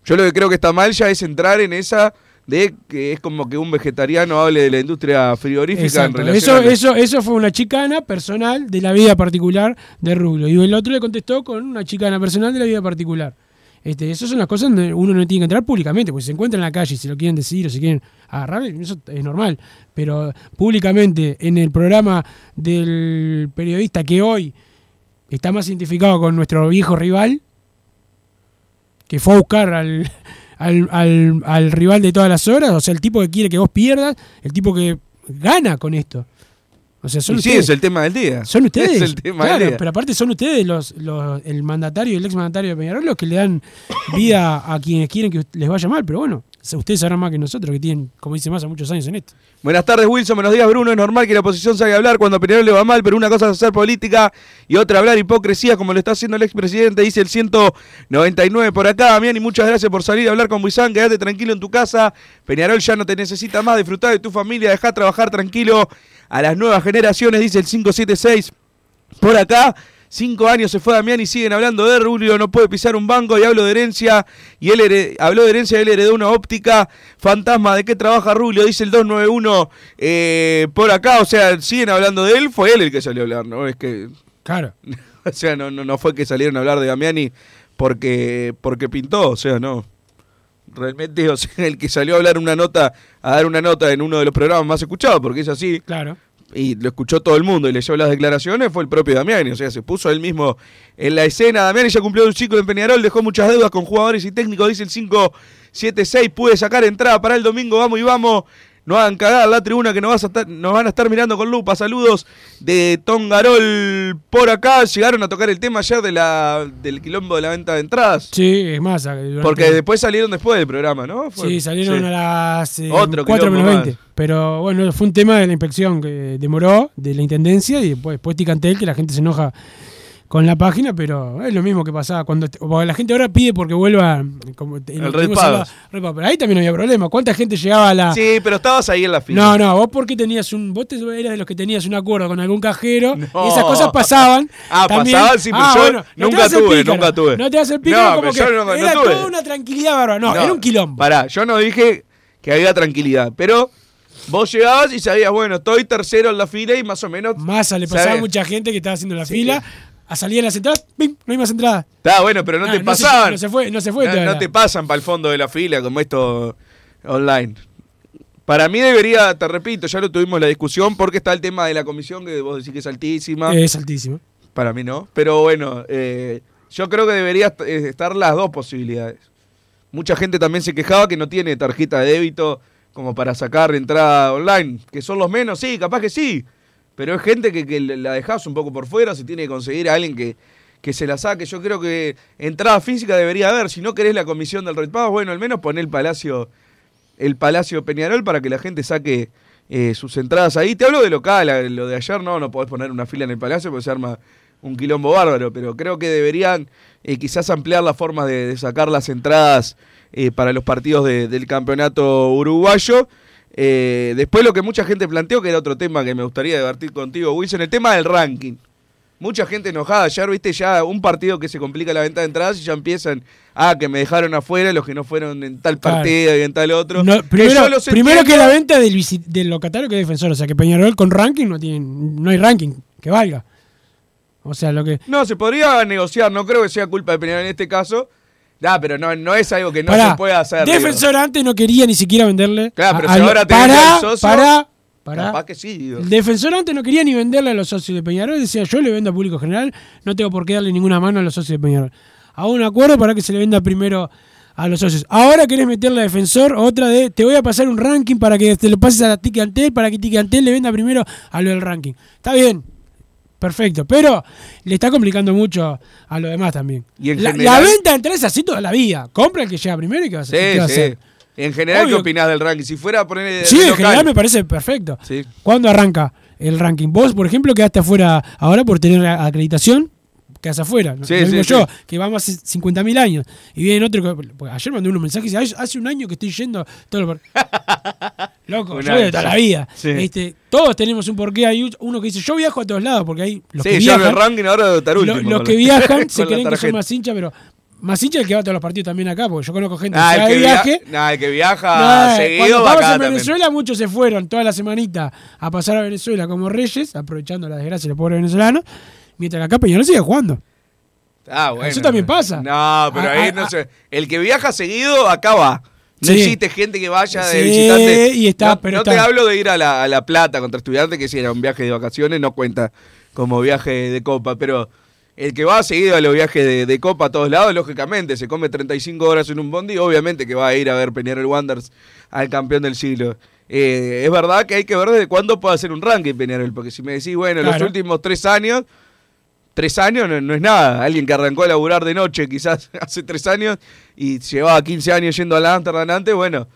[0.04, 2.14] Yo lo que creo que está mal ya es entrar en esa
[2.48, 6.20] de que es como que un vegetariano hable de la industria frigorífica Exacto.
[6.22, 9.78] en relación Eso, a la- eso, eso fue una chicana personal de la vida particular
[10.02, 10.48] de Rubio.
[10.48, 13.36] Y el otro le contestó con una chicana personal de la vida particular.
[13.84, 16.32] Este, esas son las cosas donde uno no tiene que entrar públicamente, porque si se
[16.32, 19.24] encuentra en la calle y se lo quieren decir o se quieren agarrar, eso es
[19.24, 19.60] normal.
[19.94, 24.54] Pero públicamente, en el programa del periodista que hoy
[25.36, 27.42] está más identificado con nuestro viejo rival,
[29.08, 30.12] que fue a buscar al,
[30.58, 33.58] al, al- al rival de todas las horas, o sea, el tipo que quiere que
[33.58, 36.26] vos pierdas, el tipo que gana con esto.
[37.02, 37.64] O sea, son Y sí, ustedes.
[37.66, 38.44] es el tema del día.
[38.44, 38.90] Son ustedes.
[39.02, 39.78] Es el tema claro, del día.
[39.78, 43.16] pero aparte son ustedes los, los- el mandatario y el ex mandatario de Peñarol los
[43.16, 43.62] que le dan
[44.16, 47.72] vida a quienes quieren que les vaya mal, pero bueno, ustedes sabrán más que nosotros
[47.74, 49.34] que tienen, como dice más, muchos años en esto.
[49.64, 50.36] Buenas tardes, Wilson.
[50.36, 50.92] Buenos días, Bruno.
[50.92, 53.18] Es normal que la oposición salga a hablar cuando a Peñarol le va mal, pero
[53.18, 54.32] una cosa es hacer política
[54.68, 59.12] y otra hablar hipocresía, como lo está haciendo el expresidente, dice el 199 por acá.
[59.12, 60.94] Damián, y muchas gracias por salir a hablar con Buizán.
[60.94, 62.14] Quédate tranquilo en tu casa.
[62.46, 63.78] Peñarol ya no te necesita más.
[63.78, 64.70] Disfrutar de tu familia.
[64.70, 65.88] Deja trabajar tranquilo
[66.28, 68.52] a las nuevas generaciones, dice el 576
[69.20, 69.76] por acá.
[70.12, 73.38] Cinco años se fue Damián y siguen hablando de Rubio, no puede pisar un banco
[73.38, 74.26] y hablo de herencia
[74.60, 77.76] y él habló de herencia y él heredó una óptica fantasma.
[77.76, 78.66] ¿De qué trabaja Rubio?
[78.66, 79.70] Dice el 291
[80.00, 83.26] eh, por acá, o sea, siguen hablando de él, fue él el que salió a
[83.26, 83.68] hablar, ¿no?
[83.68, 84.10] Es que,
[84.44, 84.74] Claro.
[85.26, 87.32] o sea, no, no, no fue que salieron a hablar de Damiani
[87.78, 89.86] porque, porque pintó, o sea, no.
[90.74, 94.02] Realmente, o sea, el que salió a hablar una nota, a dar una nota en
[94.02, 96.18] uno de los programas más escuchados, porque es así, Claro.
[96.54, 99.52] Y lo escuchó todo el mundo y leyó las declaraciones, fue el propio Damiani.
[99.52, 100.58] O sea, se puso él mismo
[100.98, 101.64] en la escena.
[101.64, 104.84] Damiani ya cumplió un ciclo en Peñarol, dejó muchas deudas con jugadores y técnicos, dice
[104.84, 106.30] el 576.
[106.30, 108.44] Pude sacar entrada para el domingo, vamos y vamos.
[108.86, 111.38] No hagan cagar la tribuna que nos, vas a estar- nos van a estar mirando
[111.38, 111.76] con lupa.
[111.76, 112.26] Saludos
[112.60, 114.84] de Tongarol por acá.
[114.84, 118.30] Llegaron a tocar el tema ayer de la, del quilombo de la venta de entradas.
[118.32, 119.04] Sí, es más.
[119.04, 121.30] durante- Porque después salieron después del programa, ¿no?
[121.32, 122.06] Fue- Sí, salieron sí.
[122.06, 123.86] a las eh, Otro 4 quilombo menos más.
[123.86, 124.02] 20.
[124.16, 128.16] Pero bueno, fue un tema de la inspección que demoró, de la intendencia, y después,
[128.16, 129.54] después Ticantel, que la gente se enoja
[130.30, 132.48] con la página, pero es lo mismo que pasaba cuando
[132.86, 134.24] la gente ahora pide porque vuelva
[134.56, 135.32] como, el Red.
[135.92, 137.10] Pero ahí también había problema.
[137.10, 138.14] ¿Cuánta gente llegaba a la.
[138.14, 139.42] Sí, pero estabas ahí en la fila.
[139.42, 140.72] No, no, vos porque tenías un.
[140.72, 143.46] Vos te- eras de los que tenías un acuerdo con algún cajero No.
[143.46, 144.48] y esas cosas pasaban.
[144.70, 145.18] Ah, también.
[145.18, 147.38] pasaban, sí, pero Ah, yo bueno, no nunca tuve, pícaro, nunca tuve.
[147.38, 149.04] No te hagas el pícaro No, como que no- era tuve.
[149.06, 150.20] toda una tranquilidad bárbara.
[150.20, 150.96] No, era un quilombo.
[150.98, 152.06] Pará, yo no dije
[152.42, 153.72] que había tranquilidad, pero
[154.28, 157.36] vos llegabas y sabías, bueno, estoy tercero en la fila y más o menos.
[157.38, 159.34] Massa le pasaba a mucha gente que estaba haciendo la Sí.
[159.34, 159.64] fila.
[160.10, 161.16] A salir las entradas, ¡pim!
[161.26, 161.86] no hay más entradas.
[161.98, 163.32] Está bueno, pero no Ah, te no se- pasaban.
[163.32, 165.82] no se fue- no se fue No, te pasan para el fondo de la fila
[165.82, 166.58] como esto
[167.06, 167.54] online.
[168.46, 171.76] Para mí debería, te repito, ya lo tuvimos la discusión porque está el tema de
[171.76, 173.54] la comisión que vos decís que es altísima.
[173.56, 174.20] Es altísimo.
[174.56, 175.08] Para mí no.
[175.14, 176.42] Pero bueno, eh,
[176.72, 179.20] yo creo que debería eh, estar las dos posibilidades.
[179.92, 182.60] Mucha gente también se quejaba que no tiene tarjeta de débito
[182.94, 184.80] como para sacar entrada online.
[184.92, 186.44] Que son los menos, sí, capaz que sí.
[187.00, 189.94] Pero es gente que, la dejas un poco por fuera, se tiene que conseguir a
[189.94, 190.36] alguien que,
[190.82, 191.46] que se la saque.
[191.46, 193.70] Yo creo que entrada física debería haber.
[193.70, 196.50] Si no querés la comisión del Red Pagos, bueno, al menos poné el Palacio,
[197.18, 199.30] el Palacio Peñarol para que la gente saque
[199.70, 200.76] eh, sus entradas ahí.
[200.76, 203.38] Te hablo de local, lo de ayer no, no podés poner una fila en el
[203.38, 204.20] Palacio porque se arma
[204.62, 206.70] un quilombo bárbaro, pero creo que deberían
[207.06, 209.78] eh, quizás ampliar las formas de, sacar las entradas
[210.12, 213.08] eh, para los partidos de- del campeonato uruguayo.
[213.56, 216.92] Eh, después lo que mucha gente planteó, que era otro tema que me gustaría debatir
[216.94, 218.56] contigo, Wilson, el tema del ranking.
[219.22, 222.58] Mucha gente enojada, ayer viste ya un partido que se complica la venta de entradas
[222.58, 223.22] y ya empiezan,
[223.54, 225.98] ah, que me dejaron afuera los que no fueron en tal Claro.
[225.98, 227.04] partido y en tal otro.
[227.04, 230.32] No, primero, que la venta del, del locatario que es defensor.
[230.32, 233.44] O sea que Peñarol con ranking no tiene, no hay ranking que valga.
[234.44, 235.02] O sea, lo que.
[235.08, 238.10] No, se podría negociar, no creo que sea culpa de Peñarol en este caso.
[238.64, 240.66] Ah, pero no, no es algo que no Pará, se puede hacer.
[240.66, 240.78] digo.
[240.78, 242.72] Defensor antes no quería ni siquiera venderle.
[242.72, 244.68] Claro, pero a- si a ahora tenés pará, al socio, pará,
[245.04, 245.24] pará.
[245.28, 246.00] Capaz que sí, digo.
[246.00, 248.40] El defensor antes no quería ni venderle a los socios de Peñarol.
[248.40, 251.24] Decía, yo le vendo a público general, no tengo por qué darle ninguna mano a
[251.24, 251.92] los socios de Peñarol.
[252.34, 254.10] Hago un acuerdo para que se le venda primero
[254.56, 255.06] a los socios.
[255.08, 258.58] Ahora querés meterle a defensor otra de, te voy a pasar un ranking para que
[258.58, 261.42] te lo pases a la Tiki Antel, para que Tiki Antel le venda primero a
[261.42, 261.94] lo del ranking.
[262.18, 262.62] Está bien,
[263.40, 264.24] perfecto, pero
[264.66, 266.86] le está complicando mucho a lo demás también.
[267.00, 269.08] Y la, general- la venta de entradas es así toda la vida.
[269.12, 270.40] Compra el que llega primero y qué va a hacer.
[270.40, 270.74] Sí, ¿Qué va a sí.
[270.74, 270.98] hacer?
[271.38, 271.96] En general, Obvio.
[271.98, 272.66] ¿qué opinás del ranking?
[272.66, 273.46] Si fuera a poner.
[273.46, 275.00] Sí, en general me parece perfecto.
[275.02, 275.24] Sí.
[275.42, 276.90] ¿Cuándo arranca el ranking?
[276.92, 279.90] Vos, por ejemplo, quedaste afuera ahora por tener acreditación,
[280.42, 280.96] quedas afuera.
[281.04, 281.74] Sí, Lo sí, yo, sí.
[281.88, 283.26] que vamos hace 50.000 años.
[283.56, 284.30] Y viene otro que.
[284.38, 286.66] porque ayer mandé unos mensajes y dice, "Ay, hace un año que estoy yendo.
[286.90, 287.20] Todo lo-
[288.48, 289.68] Loco, Un yo voy de año, toda la vida.
[289.84, 291.46] Este, todos tenemos un porqué.
[291.46, 293.82] Hay uno que dice, yo viajo a todos lados, porque hay los Sí, que el
[293.84, 294.16] viajan.
[294.16, 297.32] ranking ahora de estar lo- los que viajan se creen que son más hinchas, pero
[297.82, 299.98] más hincha el que va a todos los partidos también acá, porque yo conozco gente
[300.02, 300.82] Ah, que el va de que, via- viaje.
[300.88, 303.12] nah, el que viaja Nah, cuando seguido va estábamos acá en también.
[303.14, 307.56] Venezuela, muchos se fueron toda la semanita a pasar a Venezuela como reyes, aprovechando la
[307.58, 308.64] desgracia de los pobres venezolanos,
[309.20, 310.40] mientras que acá Peñarol sigue jugando.
[311.30, 311.68] Ah, bueno.
[311.68, 312.38] Eso también pasa.
[312.38, 313.50] No, pero Ah, ahí ah, no ah.
[313.50, 313.70] sé.
[313.92, 315.62] El que viaja seguido, acá va.
[316.02, 316.14] No Sí.
[316.22, 318.14] existe gente que vaya de Sí, visitante.
[318.16, 320.58] y está, no pero no te hablo de ir a la, a la Plata contra
[320.58, 322.72] estudiantes, que si era un viaje de vacaciones, no cuenta
[323.14, 324.38] como viaje de copa.
[324.38, 324.70] Pero
[325.18, 328.28] el que va seguido a los viajes de, de copa a todos lados, lógicamente, se
[328.30, 331.72] come 35 horas en un bondi, obviamente que va a ir a ver Peñarol Wanderers
[332.10, 333.18] al campeón del siglo.
[333.50, 336.72] Eh, es verdad que hay que ver desde cuándo puede hacer un ranking Peñarol, porque
[336.72, 338.64] si me decís, bueno, los últimos tres años,
[339.60, 340.82] tres años no, es nada.
[340.82, 343.58] Alguien que arrancó a laburar de noche quizás hace tres años
[343.94, 346.48] y llevaba 15 años yendo al Amsterdam antes, bueno,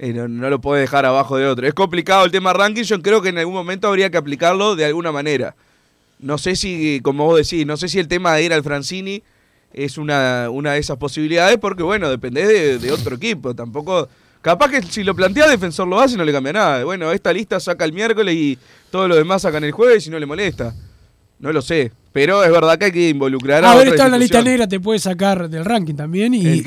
[0.00, 1.64] eh, no, no lo puede dejar abajo de otro.
[1.64, 4.84] Es complicado el tema ranking, yo creo que en algún momento habría que aplicarlo de
[4.84, 5.54] alguna manera.
[6.18, 9.22] No sé si, como vos decís, no sé si el tema de ir al Francini
[9.72, 13.54] es una, una de esas posibilidades, porque bueno, depende de, de otro equipo.
[13.54, 14.08] Tampoco.
[14.42, 16.82] Capaz que si lo plantea Defensor lo hace y no le cambia nada.
[16.82, 18.58] Bueno, esta lista saca el miércoles y
[18.90, 20.74] todo lo demás sacan el jueves y no le molesta.
[21.38, 21.92] No lo sé.
[22.12, 24.80] Pero es verdad que hay que involucrar a haber estado en la lista negra te
[24.80, 26.62] puede sacar del ranking también y, y-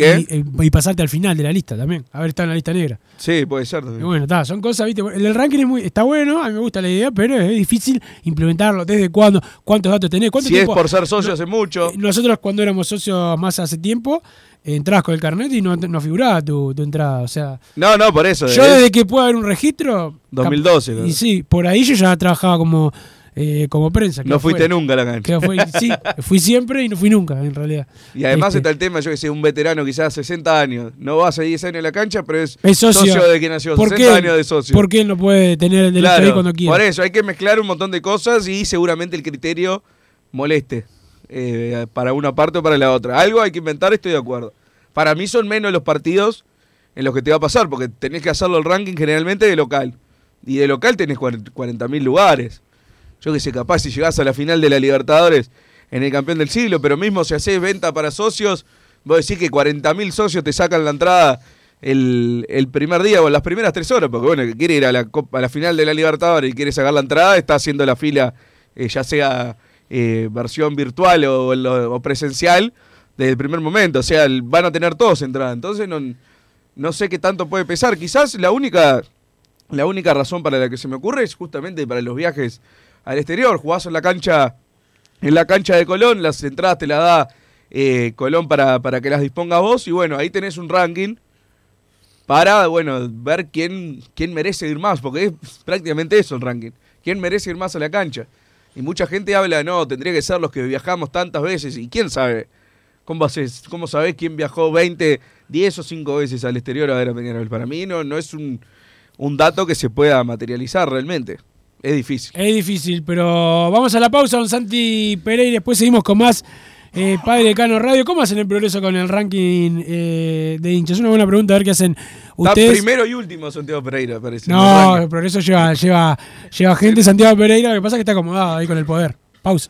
[0.61, 2.05] y pasarte al final de la lista también.
[2.13, 2.97] Haber estado en la lista negra.
[3.17, 3.83] Sí, puede ser.
[3.83, 5.01] Y bueno, está, son cosas, viste.
[5.01, 7.49] El del ranking es muy, está bueno, a mí me gusta la idea, pero es
[7.49, 8.85] difícil implementarlo.
[8.85, 9.41] ¿Desde cuándo?
[9.65, 10.31] ¿Cuántos datos tenés?
[10.31, 11.89] ¿Cuánto Si es por ser socio hace mucho.
[11.89, 14.23] Eh, Nosotros cuando éramos socios más hace tiempo,
[14.63, 17.21] entrabas con el carnet y no, no figuraba tu, tu entrada.
[17.21, 18.47] O sea, No, no, por eso.
[18.47, 20.19] yo es- desde que pueda haber un registro...
[20.31, 21.07] 2012, cap- claro.
[21.09, 22.91] Y sí, por ahí yo ya trabajaba como,
[23.35, 24.21] eh, como prensa.
[24.23, 24.75] No fuiste fuera.
[24.75, 25.39] nunca a la cancha.
[25.79, 25.89] Sí,
[26.21, 27.87] fui siempre y no fui nunca, en realidad.
[28.13, 31.17] Y además Este, está el tema, yo que sé, un veterano quizás 60 años, no
[31.17, 33.27] va hace 10 años en la cancha, pero es, Es socio.
[33.27, 34.15] de que nació, ¿Por 60 qué?
[34.17, 34.73] años de socio.
[34.73, 36.71] ¿Por qué él no puede tener el derecho Claro, ahí cuando quiera?
[36.73, 39.83] por eso hay que mezclar un montón de cosas y seguramente el criterio
[40.31, 40.85] moleste
[41.29, 43.19] eh, para una parte o para la otra.
[43.19, 44.53] Algo hay que inventar, estoy de acuerdo.
[44.93, 46.45] Para mí son menos los partidos
[46.95, 49.55] en los que te va a pasar, porque tenés que hacerlo el ranking generalmente de
[49.55, 49.95] local.
[50.45, 52.61] Y de local tenés 40.000 lugares.
[53.23, 55.49] Yo que sé, capaz si llegás a la final de la Libertadores
[55.91, 58.65] en el campeón del siglo, pero mismo si haces venta para socios,
[59.05, 61.39] vos decís que 40.000 socios te sacan la entrada
[61.81, 64.85] el, el primer día o en las primeras tres horas, porque bueno, que quiere ir
[64.85, 67.85] a la, a la final de la Libertadores y quiere sacar la entrada, está haciendo
[67.85, 68.33] la fila,
[68.75, 69.55] eh, ya sea
[69.89, 72.73] eh, versión virtual o, presencial,
[73.15, 73.99] desde el primer momento.
[73.99, 75.53] O sea, van a tener todos entrada.
[75.53, 75.99] Entonces no,
[76.75, 77.97] no sé qué tanto puede pesar.
[77.97, 79.01] Quizás la única,
[79.69, 82.59] la única razón para la que se me ocurre es justamente para los viajes
[83.03, 83.57] al exterior.
[83.57, 84.55] Jugás en la cancha,
[85.21, 87.27] en la cancha de Colón, las entradas te las da
[87.69, 89.87] eh, Colón para, para que las dispongas vos.
[89.87, 91.15] Y bueno, ahí tenés un ranking
[92.25, 95.33] para, bueno, ver quién, quién merece ir más, porque es
[95.65, 96.71] prácticamente eso el ranking.
[97.03, 98.27] ¿Quién merece ir más a la cancha?
[98.75, 101.77] Y mucha gente habla, no, tendría que ser los que viajamos tantas veces.
[101.77, 102.47] ¿Y quién sabe?
[103.05, 107.09] ¿Cómo, haces, cómo sabés quién viajó 20, 10 o 5 veces al exterior a ver
[107.09, 107.49] a Peñarol?
[107.49, 108.61] Para mí no, no es un,
[109.17, 111.39] un dato que se pueda materializar realmente.
[111.83, 112.31] Es difícil.
[112.33, 116.43] Es difícil, pero vamos a la pausa, don Santi Pereira, y después seguimos con más
[116.93, 118.05] eh, Padre de Cano Radio.
[118.05, 120.95] ¿Cómo hacen el progreso con el ranking eh, de hinchas?
[120.95, 122.71] Es una buena pregunta, a ver qué hacen Está ustedes.
[122.71, 124.49] primero y último Santiago Pereira, parece.
[124.49, 126.17] No, el progreso lleva, lleva,
[126.57, 129.17] lleva gente, Santiago Pereira, lo que pasa es que está acomodado ahí con el poder.
[129.41, 129.69] Pausa.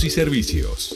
[0.03, 0.95] y servicios.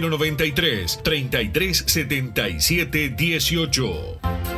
[0.00, 4.57] 093 33 77 18.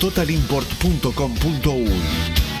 [0.01, 2.60] www.totalimport.com.uy.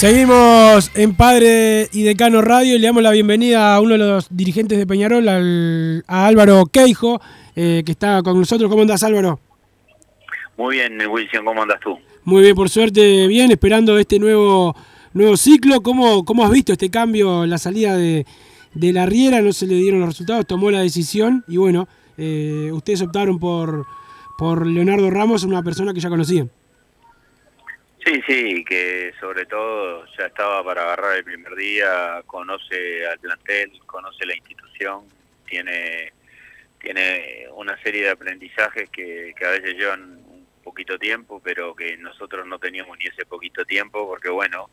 [0.00, 4.34] Seguimos en Padre y Decano Radio y le damos la bienvenida a uno de los
[4.34, 7.20] dirigentes de Peñarol, al, a Álvaro Queijo,
[7.54, 8.70] eh, que está con nosotros.
[8.70, 9.40] ¿Cómo andas, Álvaro?
[10.56, 11.98] Muy bien, Wilson, ¿cómo andas tú?
[12.24, 14.74] Muy bien, por suerte, bien, esperando este nuevo,
[15.12, 15.82] nuevo ciclo.
[15.82, 18.24] ¿Cómo, ¿Cómo has visto este cambio, la salida de,
[18.72, 19.42] de la Riera?
[19.42, 23.84] No se le dieron los resultados, tomó la decisión y bueno, eh, ustedes optaron por,
[24.38, 26.50] por Leonardo Ramos, una persona que ya conocían.
[28.04, 33.78] Sí, sí, que sobre todo ya estaba para agarrar el primer día, conoce al plantel,
[33.86, 35.06] conoce la institución,
[35.46, 36.12] tiene
[36.80, 41.96] tiene una serie de aprendizajes que, que a veces llevan un poquito tiempo, pero que
[41.98, 44.70] nosotros no teníamos ni ese poquito tiempo, porque bueno,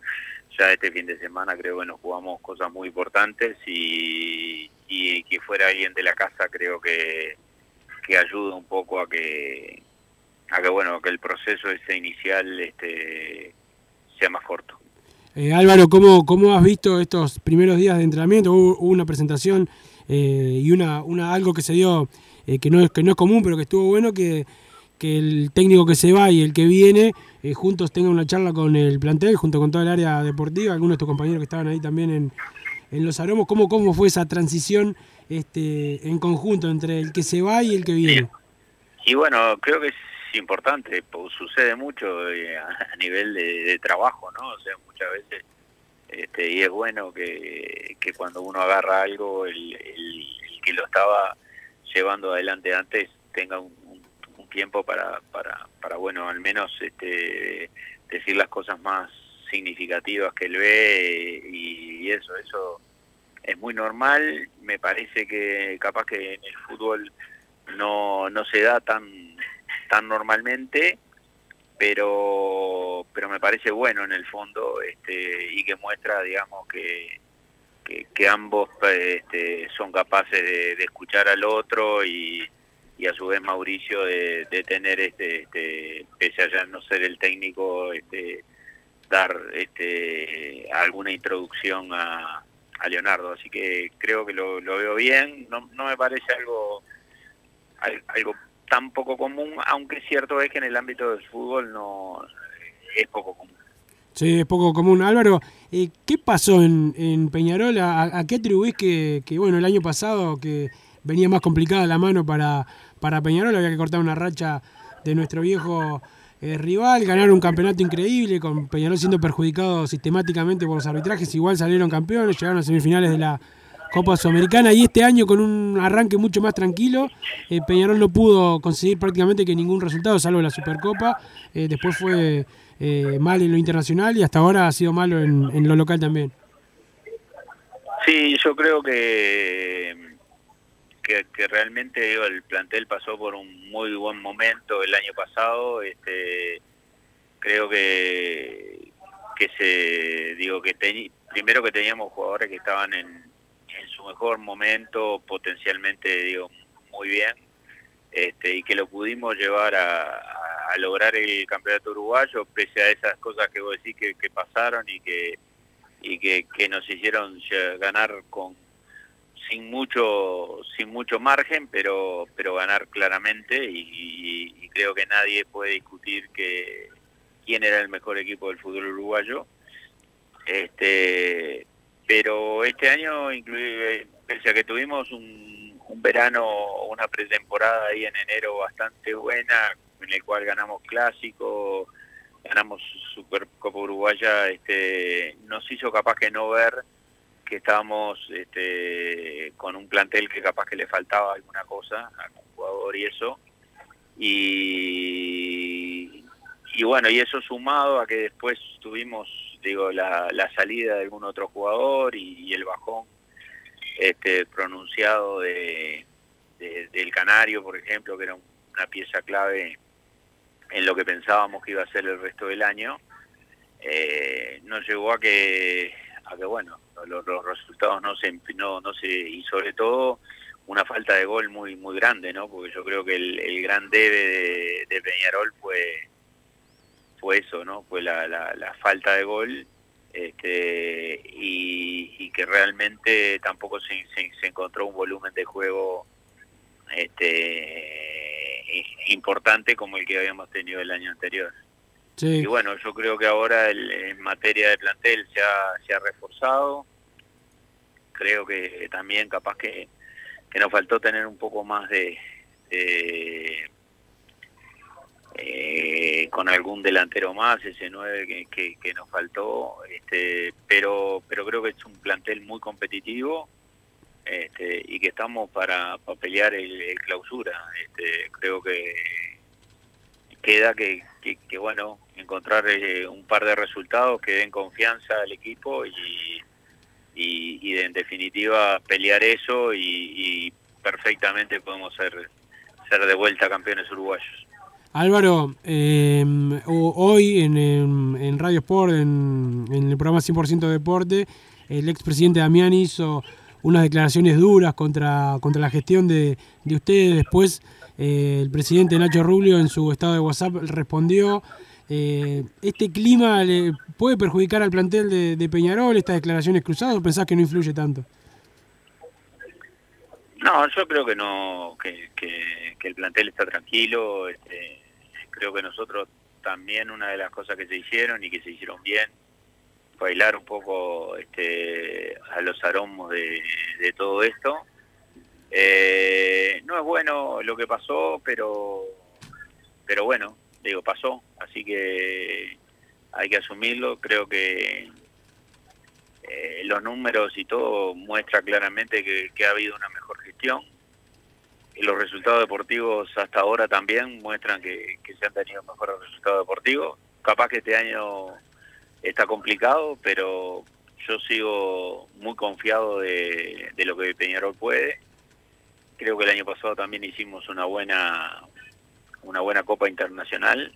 [0.57, 5.39] ya este fin de semana creo que nos jugamos cosas muy importantes y, y que
[5.41, 7.35] fuera alguien de la casa creo que,
[8.05, 9.83] que ayuda un poco a que
[10.49, 13.53] a que bueno que el proceso ese inicial este
[14.19, 14.77] sea más corto
[15.35, 19.69] eh, Álvaro cómo cómo has visto estos primeros días de entrenamiento hubo, hubo una presentación
[20.07, 22.07] eh, y una, una algo que se dio
[22.45, 24.45] eh, que no es que no es común pero que estuvo bueno que
[24.97, 28.51] que el técnico que se va y el que viene eh, juntos tengan una charla
[28.51, 31.67] con el plantel, junto con toda el área deportiva, algunos de tus compañeros que estaban
[31.67, 32.31] ahí también en,
[32.91, 33.47] en Los Aromos.
[33.47, 34.97] ¿Cómo, ¿Cómo fue esa transición
[35.29, 38.29] este, en conjunto entre el que se va y el que viene?
[39.05, 39.89] Y bueno, creo que
[40.35, 41.03] importante,
[41.37, 44.49] sucede mucho eh, a nivel de, de, trabajo, ¿no?
[44.49, 45.45] O sea, muchas veces,
[46.09, 49.77] este, y es bueno que, que cuando uno agarra algo, el
[50.63, 51.35] que lo estaba
[51.93, 53.75] llevando adelante antes tenga un,
[54.49, 57.69] tiempo para, para, para bueno, al menos este,
[58.09, 59.11] decir las cosas más
[59.51, 62.81] significativas que él ve y, y eso, eso
[63.43, 67.11] es muy normal, me parece que capaz que en el fútbol
[67.75, 69.35] no, no se da tan,
[69.87, 70.97] tan normalmente,
[71.77, 77.19] pero, pero me parece bueno en el fondo este, y que muestra, digamos, que,
[78.13, 82.47] que, ambos este, son capaces de, de escuchar al otro y,
[82.97, 87.03] y a su vez Mauricio de, de tener este, este pese a ya no ser
[87.03, 88.43] el técnico este
[89.09, 92.43] dar este alguna introducción a,
[92.79, 93.33] a Leonardo.
[93.33, 95.47] Así que creo que lo, lo veo bien.
[95.49, 96.83] No, no me parece algo
[98.07, 98.35] algo
[98.69, 102.21] tan poco común aunque cierto es que en el ámbito del fútbol no
[102.95, 103.55] es poco común
[104.17, 105.03] Sí, es poco común.
[105.03, 105.41] Álvaro,
[105.71, 107.77] eh, ¿qué pasó en, en Peñarol?
[107.77, 110.71] ¿A, ¿A, qué atribuís que, que, bueno, el año pasado que
[111.03, 112.65] venía más complicada la mano para,
[112.99, 114.63] para Peñarol, había que cortar una racha
[115.05, 116.01] de nuestro viejo
[116.41, 121.55] eh, rival, ganar un campeonato increíble, con Peñarol siendo perjudicado sistemáticamente por los arbitrajes, igual
[121.55, 123.39] salieron campeones, llegaron a semifinales de la
[123.91, 127.09] Copa Sudamericana y este año con un arranque mucho más tranquilo,
[127.49, 131.17] eh, Peñarol no pudo conseguir prácticamente que ningún resultado, salvo la Supercopa,
[131.53, 132.45] eh, después fue
[132.79, 136.31] eh, mal en lo internacional y hasta ahora ha sido malo en, lo local también.
[138.05, 139.95] Sí, yo creo que
[141.03, 145.81] que, que, realmente digo, el plantel pasó por un muy buen momento el año pasado
[145.81, 146.61] este
[147.39, 148.91] creo que
[149.37, 150.75] que se digo que
[151.31, 153.23] primero que teníamos jugadores que estaban en,
[154.07, 156.49] mejor momento potencialmente digo
[156.91, 157.35] muy bien
[158.11, 160.23] este y que lo pudimos llevar a,
[160.77, 164.99] lograr el campeonato uruguayo pese a esas cosas que vos decís que, que pasaron y
[164.99, 165.39] que
[166.01, 167.39] y que, que nos hicieron
[167.79, 168.55] ganar con
[169.49, 175.71] sin mucho sin mucho margen pero pero ganar claramente y, y, creo que nadie puede
[175.71, 176.89] discutir que
[177.47, 179.47] quién era el mejor equipo del fútbol uruguayo.
[180.45, 181.65] Este
[182.07, 186.47] pero este año incluye pese a que tuvimos un, un verano
[186.89, 191.87] una pretemporada ahí en enero bastante buena en el cual ganamos clásico
[192.43, 192.81] ganamos
[193.13, 196.83] Supercopa Uruguaya este nos hizo capaz que no ver
[197.47, 202.41] que estábamos este, con un plantel que capaz que le faltaba alguna cosa a un
[202.55, 203.39] jugador y eso.
[204.17, 205.45] Y,
[206.75, 209.27] y bueno, y eso sumado a que después tuvimos,
[209.61, 213.05] digo, la, la salida de algún otro jugador y, el bajón
[213.99, 216.05] este, pronunciado de,
[216.59, 219.77] de, del Canario, por ejemplo, que era una pieza clave
[220.71, 222.97] en lo que pensábamos que iba a ser el resto del año,
[223.79, 225.93] eh, nos llevó a que,
[226.25, 230.19] a que bueno, los, los resultados no se no no se y sobre todo
[230.65, 233.89] una falta de gol muy muy grande no porque yo creo que el, el gran
[233.89, 236.09] debe de, de, Peñarol fue
[237.19, 239.67] fue eso no fue la, la, la falta de gol
[240.13, 246.05] este y, y, que realmente tampoco se, se, se encontró un volumen de juego
[246.95, 248.63] este
[249.07, 251.53] importante como el que habíamos tenido el año anterior
[252.17, 252.39] Sí.
[252.39, 255.99] Y bueno, yo creo que ahora el, en materia de plantel se ha, se ha
[255.99, 256.83] reforzado.
[258.11, 259.87] Creo que también capaz que,
[260.49, 262.17] que nos faltó tener un poco más de...
[262.71, 263.69] de
[265.37, 271.61] eh, con algún delantero más, ese 9 que, que, nos faltó, este, pero pero creo
[271.61, 273.47] que es un plantel muy competitivo
[274.25, 277.57] este, y que estamos para, para pelear el, clausura.
[277.81, 278.95] Este, creo que
[280.41, 285.31] queda que, que, que bueno encontrar eh, un par de resultados que den confianza al
[285.31, 286.41] equipo y,
[287.15, 292.29] y, y en definitiva pelear eso y, y, perfectamente podemos ser
[292.89, 294.46] ser de vuelta campeones uruguayos.
[294.97, 296.25] Álvaro, eh,
[296.65, 301.27] hoy en, en, Radio Sport, en, el programa 100% Deporte,
[301.69, 303.23] el expresidente Damián hizo
[303.61, 307.15] unas declaraciones duras contra, contra la gestión de, de ustedes.
[307.15, 307.61] Después
[307.99, 311.43] eh, el presidente Nacho Rubio en su estado de WhatsApp respondió,
[311.89, 317.27] eh, ¿este clima le puede perjudicar al plantel de, Peñarol, estas declaraciones cruzadas, o pensás
[317.27, 318.03] que no influye tanto?
[320.37, 324.27] No, yo creo que no, que, que el plantel está tranquilo.
[324.27, 324.76] Este,
[325.37, 326.07] creo que nosotros
[326.41, 329.09] también una de las cosas que se hicieron y que se hicieron bien
[329.99, 333.41] bailar un poco este, a los aromos de,
[333.79, 334.57] de todo esto.
[335.49, 338.83] Eh, no es bueno lo que pasó, pero
[339.85, 342.57] pero bueno, digo, pasó, así que
[343.13, 343.99] hay que asumirlo.
[343.99, 344.89] Creo que
[346.23, 350.61] eh, los números y todo muestra claramente que, que ha habido una mejor gestión.
[351.79, 356.99] Y los resultados deportivos hasta ahora también muestran que, se han tenido mejores resultados deportivos.
[357.21, 358.27] Capaz que este año
[359.03, 360.63] está complicado, pero
[361.07, 364.99] yo sigo muy confiado de, de lo que Peñarol puede.
[365.97, 368.41] Creo que el año pasado también hicimos una buena
[369.27, 370.71] una buena Copa Internacional.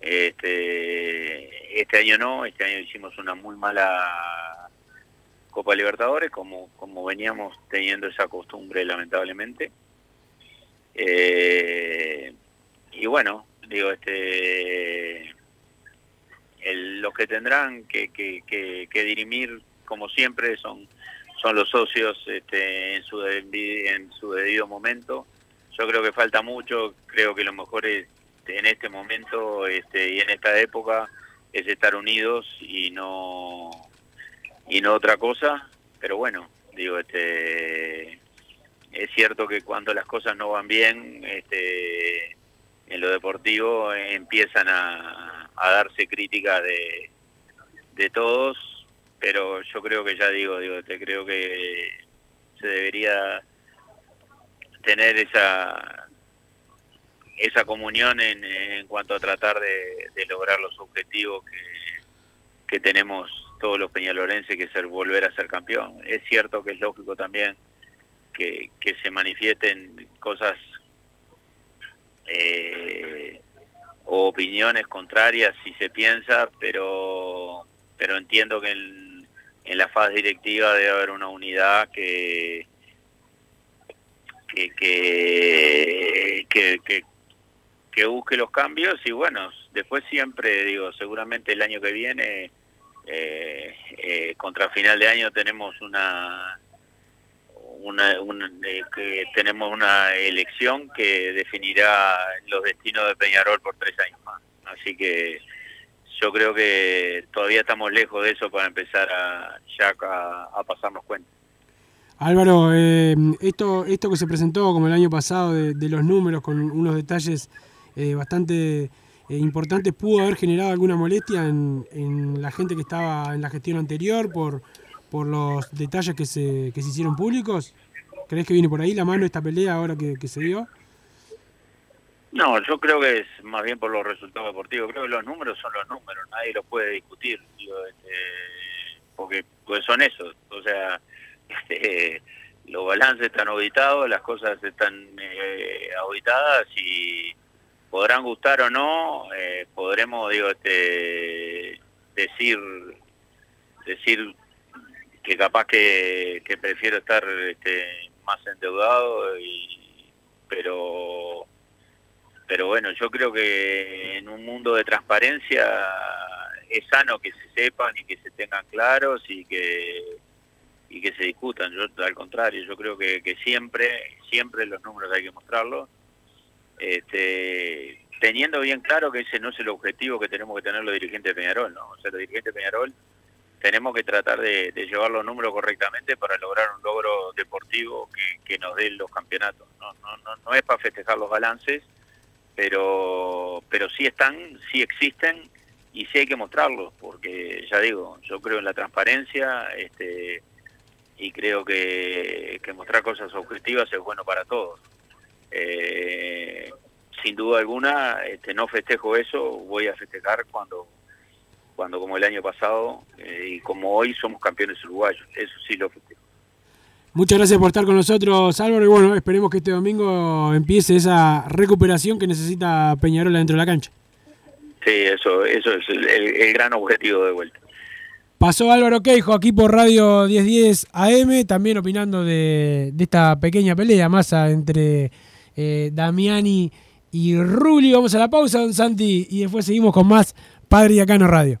[0.00, 4.68] Este, este año no, este año hicimos una muy mala
[5.50, 9.70] Copa Libertadores, como, como veníamos teniendo esa costumbre lamentablemente.
[10.98, 12.32] Eh,
[12.92, 15.34] y bueno, digo, este
[16.62, 20.88] el, los que tendrán que, que, que, que, dirimir, como siempre, son,
[21.40, 25.26] son los socios este, en, su en su debido momento.
[25.78, 28.08] Yo creo que falta mucho, creo que lo mejor es
[28.48, 31.08] en este momento este, y en esta época
[31.52, 33.70] es estar unidos y no
[34.68, 35.68] y no otra cosa,
[36.00, 38.18] pero bueno, digo, este
[38.98, 42.36] es cierto que cuando las cosas no van bien, este
[42.88, 47.10] en lo deportivo empiezan a, a darse críticas de,
[47.94, 48.56] de todos,
[49.18, 51.90] pero yo creo que ya digo, digo, te creo que
[52.60, 53.42] se debería
[54.82, 56.08] tener esa
[57.36, 61.58] esa comunión en, en cuanto a tratar de, lograr los objetivos que,
[62.66, 63.30] que tenemos
[63.60, 66.00] todos los peñalorenses, que es volver a ser campeón.
[66.06, 67.56] Es cierto que es lógico también
[68.36, 68.70] que,
[69.02, 70.54] se manifiesten cosas
[72.26, 73.40] eh,
[74.04, 77.66] o opiniones contrarias si se piensa, pero
[77.98, 79.26] pero entiendo que en,
[79.64, 82.66] en la fase directiva debe haber una unidad que
[84.48, 87.02] que, que, que, que
[87.96, 92.50] que busque los cambios y bueno, después siempre digo, seguramente el año que viene,
[93.06, 96.60] eh, eh, contra final de año tenemos una,
[97.80, 103.94] una, una eh, que tenemos una elección que definirá los destinos de Peñarol por tres
[104.00, 104.40] años más.
[104.66, 105.40] Así que
[106.20, 111.28] yo creo que todavía estamos lejos de eso para empezar a ya a, pasarnos cuenta.
[112.18, 116.58] Álvaro, eh, esto, esto que se presentó como el año pasado de, los números con
[116.58, 117.50] unos detalles
[117.94, 118.90] eh, bastante eh,
[119.28, 124.32] importantes, ¿pudo haber generado alguna molestia en, la gente que estaba en la gestión anterior
[124.32, 124.62] por,
[125.16, 127.74] por los detalles que se, que se hicieron públicos?
[128.28, 130.68] ¿Crees que viene por ahí la mano esta pelea ahora que, que se dio?
[132.32, 134.92] No, yo creo que es más bien por los resultados deportivos.
[134.92, 138.12] Creo que los números son los números, nadie los puede discutir, digo, este,
[139.16, 140.36] porque pues son esos.
[140.50, 141.00] O sea,
[141.48, 142.20] este,
[142.66, 147.34] los balances están auditados, las cosas están eh, auditadas y
[147.88, 151.80] podrán gustar o no, eh, podremos, digo, este,
[152.14, 152.58] decir,
[153.86, 154.36] decir
[155.26, 160.12] que capaz que, que prefiero estar este, más endeudado, y,
[160.48, 161.46] pero,
[162.46, 165.66] pero bueno, yo creo que en un mundo de transparencia
[166.70, 170.16] es sano que se sepan y que se tengan claros y que
[170.88, 171.72] y que se discutan.
[171.72, 175.88] Yo al contrario, yo creo que, que siempre, siempre los números hay que mostrarlos
[176.78, 180.94] este, teniendo bien claro que ese no es el objetivo que tenemos que tener los
[180.94, 181.88] dirigentes de Peñarol, ¿no?
[181.88, 182.94] O sea, los dirigentes de Peñarol
[183.66, 188.08] tenemos que tratar de, llevar los números correctamente para lograr un logro deportivo
[188.44, 189.66] que, nos dé los campeonatos.
[189.80, 191.82] No, no, no, no es para festejar los balances,
[192.54, 194.36] pero, pero sí están,
[194.70, 195.50] sí existen
[195.92, 200.44] y sí hay que mostrarlos, porque ya digo, yo creo en la transparencia este,
[201.18, 204.78] y creo que, que mostrar cosas objetivas es bueno para todos.
[205.50, 206.70] Eh,
[207.20, 210.86] sin duda alguna, este, no festejo eso, voy a festejar cuando,
[211.76, 215.88] cuando como el año pasado eh, y como hoy somos campeones uruguayos, eso sí lo
[215.88, 216.20] festejo.
[217.12, 221.46] Muchas gracias por estar con nosotros, Álvaro, y bueno, esperemos que este domingo empiece esa
[221.48, 223.90] recuperación que necesita Peñarol dentro de la cancha.
[224.84, 227.58] Sí, eso, eso es el, el gran objetivo de vuelta.
[228.38, 234.10] Pasó Álvaro Queijo aquí por Radio 1010 AM, también opinando de, de esta pequeña pelea
[234.10, 235.10] masa entre
[235.56, 236.70] eh, Damiani
[237.10, 237.92] y Rulli.
[237.92, 240.34] Vamos a la pausa, don Santi, y después seguimos con más
[240.68, 241.60] Padre y Acano Radio.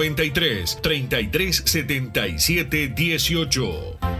[0.00, 4.19] 093 33 77 18.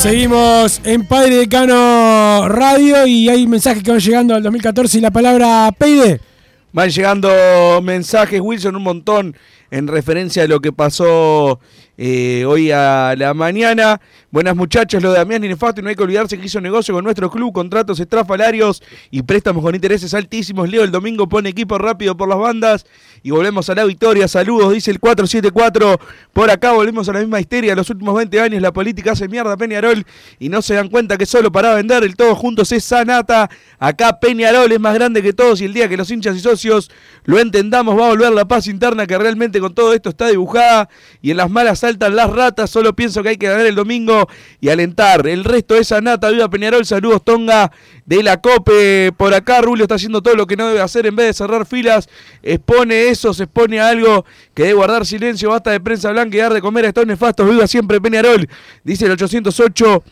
[0.00, 5.10] Seguimos en Padre Decano Radio y hay mensajes que van llegando al 2014 y la
[5.10, 6.18] palabra Peide.
[6.72, 7.28] Van llegando
[7.82, 9.36] mensajes, Wilson, un montón
[9.70, 11.60] en referencia a lo que pasó
[12.02, 14.00] eh, hoy a la mañana.
[14.30, 17.04] Buenas muchachos, lo de Damián Nefasto, y no hay que olvidarse que hizo negocio con
[17.04, 20.70] nuestro club, contratos estrafalarios y préstamos con intereses altísimos.
[20.70, 22.86] Leo el domingo pone equipo rápido por las bandas
[23.22, 24.28] y volvemos a la victoria.
[24.28, 26.00] Saludos, dice el 474.
[26.32, 27.74] Por acá volvemos a la misma histeria.
[27.74, 30.06] Los últimos 20 años la política hace mierda Peñarol
[30.38, 33.50] y no se dan cuenta que solo para vender el todos juntos es sanata.
[33.78, 36.90] Acá Peñarol es más grande que todos y el día que los hinchas y socios
[37.24, 40.88] lo entendamos va a volver la paz interna que realmente con todo esto está dibujada
[41.22, 42.70] y en las malas saltan las ratas.
[42.70, 44.28] Solo pienso que hay que ganar el domingo
[44.60, 45.26] y alentar.
[45.26, 46.30] El resto es sanata.
[46.30, 46.84] Viva Peñarol.
[46.84, 47.70] Saludos Tonga
[48.06, 49.12] de la COPE.
[49.16, 51.66] Por acá Rulio está haciendo todo lo que no debe hacer en vez de cerrar
[51.66, 52.08] filas.
[52.42, 55.50] Expone eso, se expone a algo que debe guardar silencio.
[55.50, 57.48] Basta de prensa blanca y dar de comer a estos nefastos.
[57.48, 58.48] Viva siempre Peñarol.
[58.84, 60.02] Dice el 808.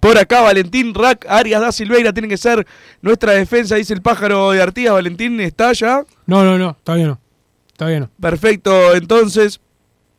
[0.00, 2.66] Por acá, Valentín Rack, Arias da Silveira tiene que ser
[3.02, 4.92] nuestra defensa, dice el pájaro de Artigas.
[4.92, 6.04] Valentín, ¿está ya?
[6.26, 7.25] No, no, no, todavía no.
[7.76, 8.10] Todavía no.
[8.20, 9.60] Perfecto, entonces.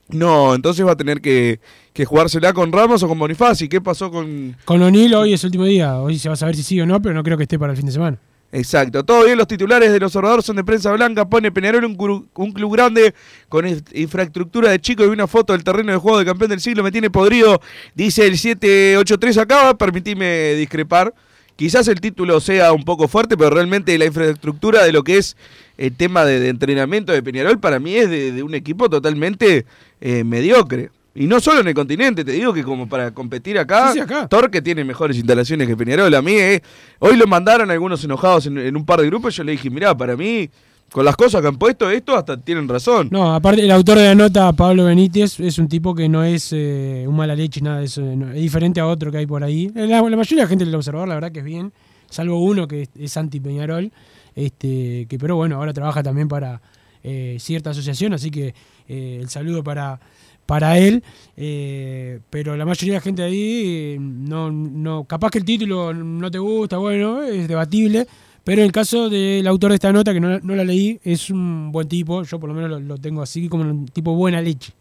[0.09, 1.59] No, entonces va a tener que,
[1.91, 3.67] que jugársela con Ramos o con Bonifaci.
[3.67, 4.55] ¿Qué pasó con.?
[4.63, 5.99] Con O'Neill hoy es el último día.
[5.99, 7.73] Hoy se va a saber si sí o no, pero no creo que esté para
[7.73, 8.17] el fin de semana.
[8.49, 12.29] Exacto, todo bien, los titulares de los observadores son de prensa blanca, pone Peñarol un,
[12.33, 13.13] un club grande
[13.49, 16.61] con in- infraestructura de chico y una foto del terreno de juego de campeón del
[16.61, 17.59] siglo, me tiene podrido,
[17.93, 21.13] dice el 783 acá, permitime discrepar,
[21.57, 25.35] quizás el título sea un poco fuerte, pero realmente la infraestructura de lo que es
[25.77, 29.65] el tema de, de entrenamiento de Peñarol para mí es de, de un equipo totalmente
[30.01, 30.89] eh, mediocre.
[31.13, 33.99] Y no solo en el continente, te digo que como para competir acá, Sí, sí,
[34.01, 34.27] acá.
[34.27, 36.13] Torque tiene mejores instalaciones que Peñarol.
[36.13, 36.61] A mí, eh,
[36.99, 39.35] hoy lo mandaron algunos enojados en, en un par de grupos.
[39.35, 40.47] Yo le dije, mirá, para mí,
[40.91, 43.09] con las cosas que han puesto esto, hasta tienen razón.
[43.11, 46.49] No, aparte, el autor de la nota, Pablo Benítez, es un tipo que no es
[46.53, 48.01] eh, un mala leche, nada de eso.
[48.01, 49.71] no, es diferente a otro que hay por ahí.
[49.73, 51.73] La, la mayoría de la gente del observador, la verdad que es bien,
[52.11, 53.91] salvo uno que es, es anti-Peñarol,
[54.37, 56.61] este, que pero bueno, ahora trabaja también para
[57.03, 58.53] eh, cierta asociación, así que
[58.87, 59.99] eh, el saludo para,
[60.45, 61.03] para él.
[61.35, 65.93] eh, pero la mayoría de la gente ahí, eh, no, no, capaz que el título
[65.93, 68.07] no te gusta, bueno, es debatible.
[68.43, 71.29] Pero en el caso del autor de esta nota, que no, no la leí, es
[71.29, 72.23] un buen tipo.
[72.23, 74.71] Yo por lo menos lo, lo tengo así como un tipo buena leche.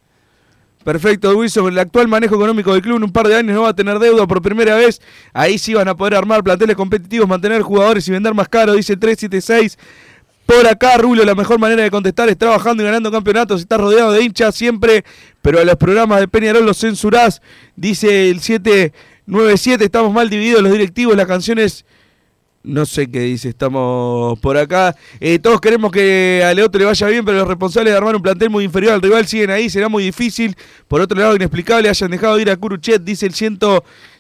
[0.86, 1.72] Perfecto, Wilson.
[1.72, 3.98] El actual manejo económico del club en un par de años no va a tener
[3.98, 5.02] deuda por primera vez.
[5.32, 8.96] Ahí sí van a poder armar planteles competitivos, mantener jugadores y vender más caro, dice
[8.96, 9.76] 376.
[10.46, 13.62] Por acá, Rubio, la mejor manera de contestar es trabajando y ganando campeonatos.
[13.62, 15.04] Estás rodeado de hinchas siempre,
[15.42, 17.42] pero a los programas de Peñarol los censurás.
[17.74, 21.84] Dice el 797, estamos mal divididos los directivos, las canciones...
[22.66, 24.94] No sé qué dice, estamos por acá.
[25.20, 28.22] Eh, todos queremos que a Leoto le vaya bien, pero los responsables de armar un
[28.22, 30.56] plantel muy inferior al rival siguen ahí, será muy difícil.
[30.88, 33.34] Por otro lado, inexplicable, hayan dejado ir a Curuchet, dice el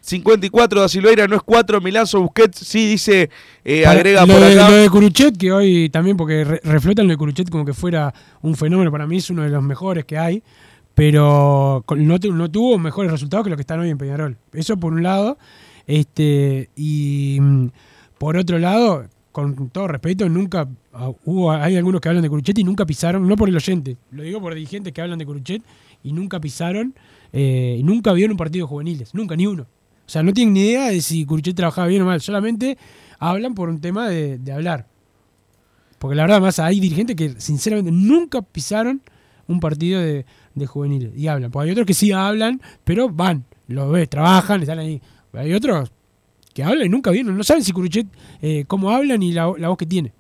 [0.00, 3.30] 154 da Silveira, no es 4, Milazo Busquets, sí, dice,
[3.64, 4.70] eh, Para- agrega lo por de, acá.
[4.70, 8.14] lo de Curuchet, que hoy también, porque re- reflotan lo de Curuchet como que fuera
[8.42, 10.42] un fenómeno, para mí es uno de los mejores que hay,
[10.94, 14.36] pero no, no tuvo mejores resultados que los que están hoy en Peñarol.
[14.52, 15.36] Eso por un lado,
[15.88, 17.38] este y
[18.18, 22.58] por otro lado, con todo respeto, nunca ah, hubo, hay algunos que hablan de Curuchet
[22.58, 25.62] y nunca pisaron, no por el oyente, lo digo por dirigentes que hablan de Curuchet
[26.02, 26.94] y nunca pisaron,
[27.32, 29.64] eh, y nunca vieron un partido de juveniles, nunca, ni uno.
[29.64, 32.78] O sea, no tienen ni idea de si Curuchet trabajaba bien o mal, solamente
[33.18, 34.86] hablan por un tema de, de hablar.
[35.98, 39.02] Porque la verdad, más hay dirigentes que sinceramente nunca pisaron
[39.48, 41.50] un partido de, de juveniles y hablan.
[41.50, 45.00] Porque hay otros que sí hablan, pero van, lo ves, trabajan, están ahí.
[45.32, 45.90] Hay otros
[46.56, 48.06] que hablan y nunca vieron, no saben si Curuchet,
[48.40, 50.14] eh, cómo hablan y la, la voz que tiene.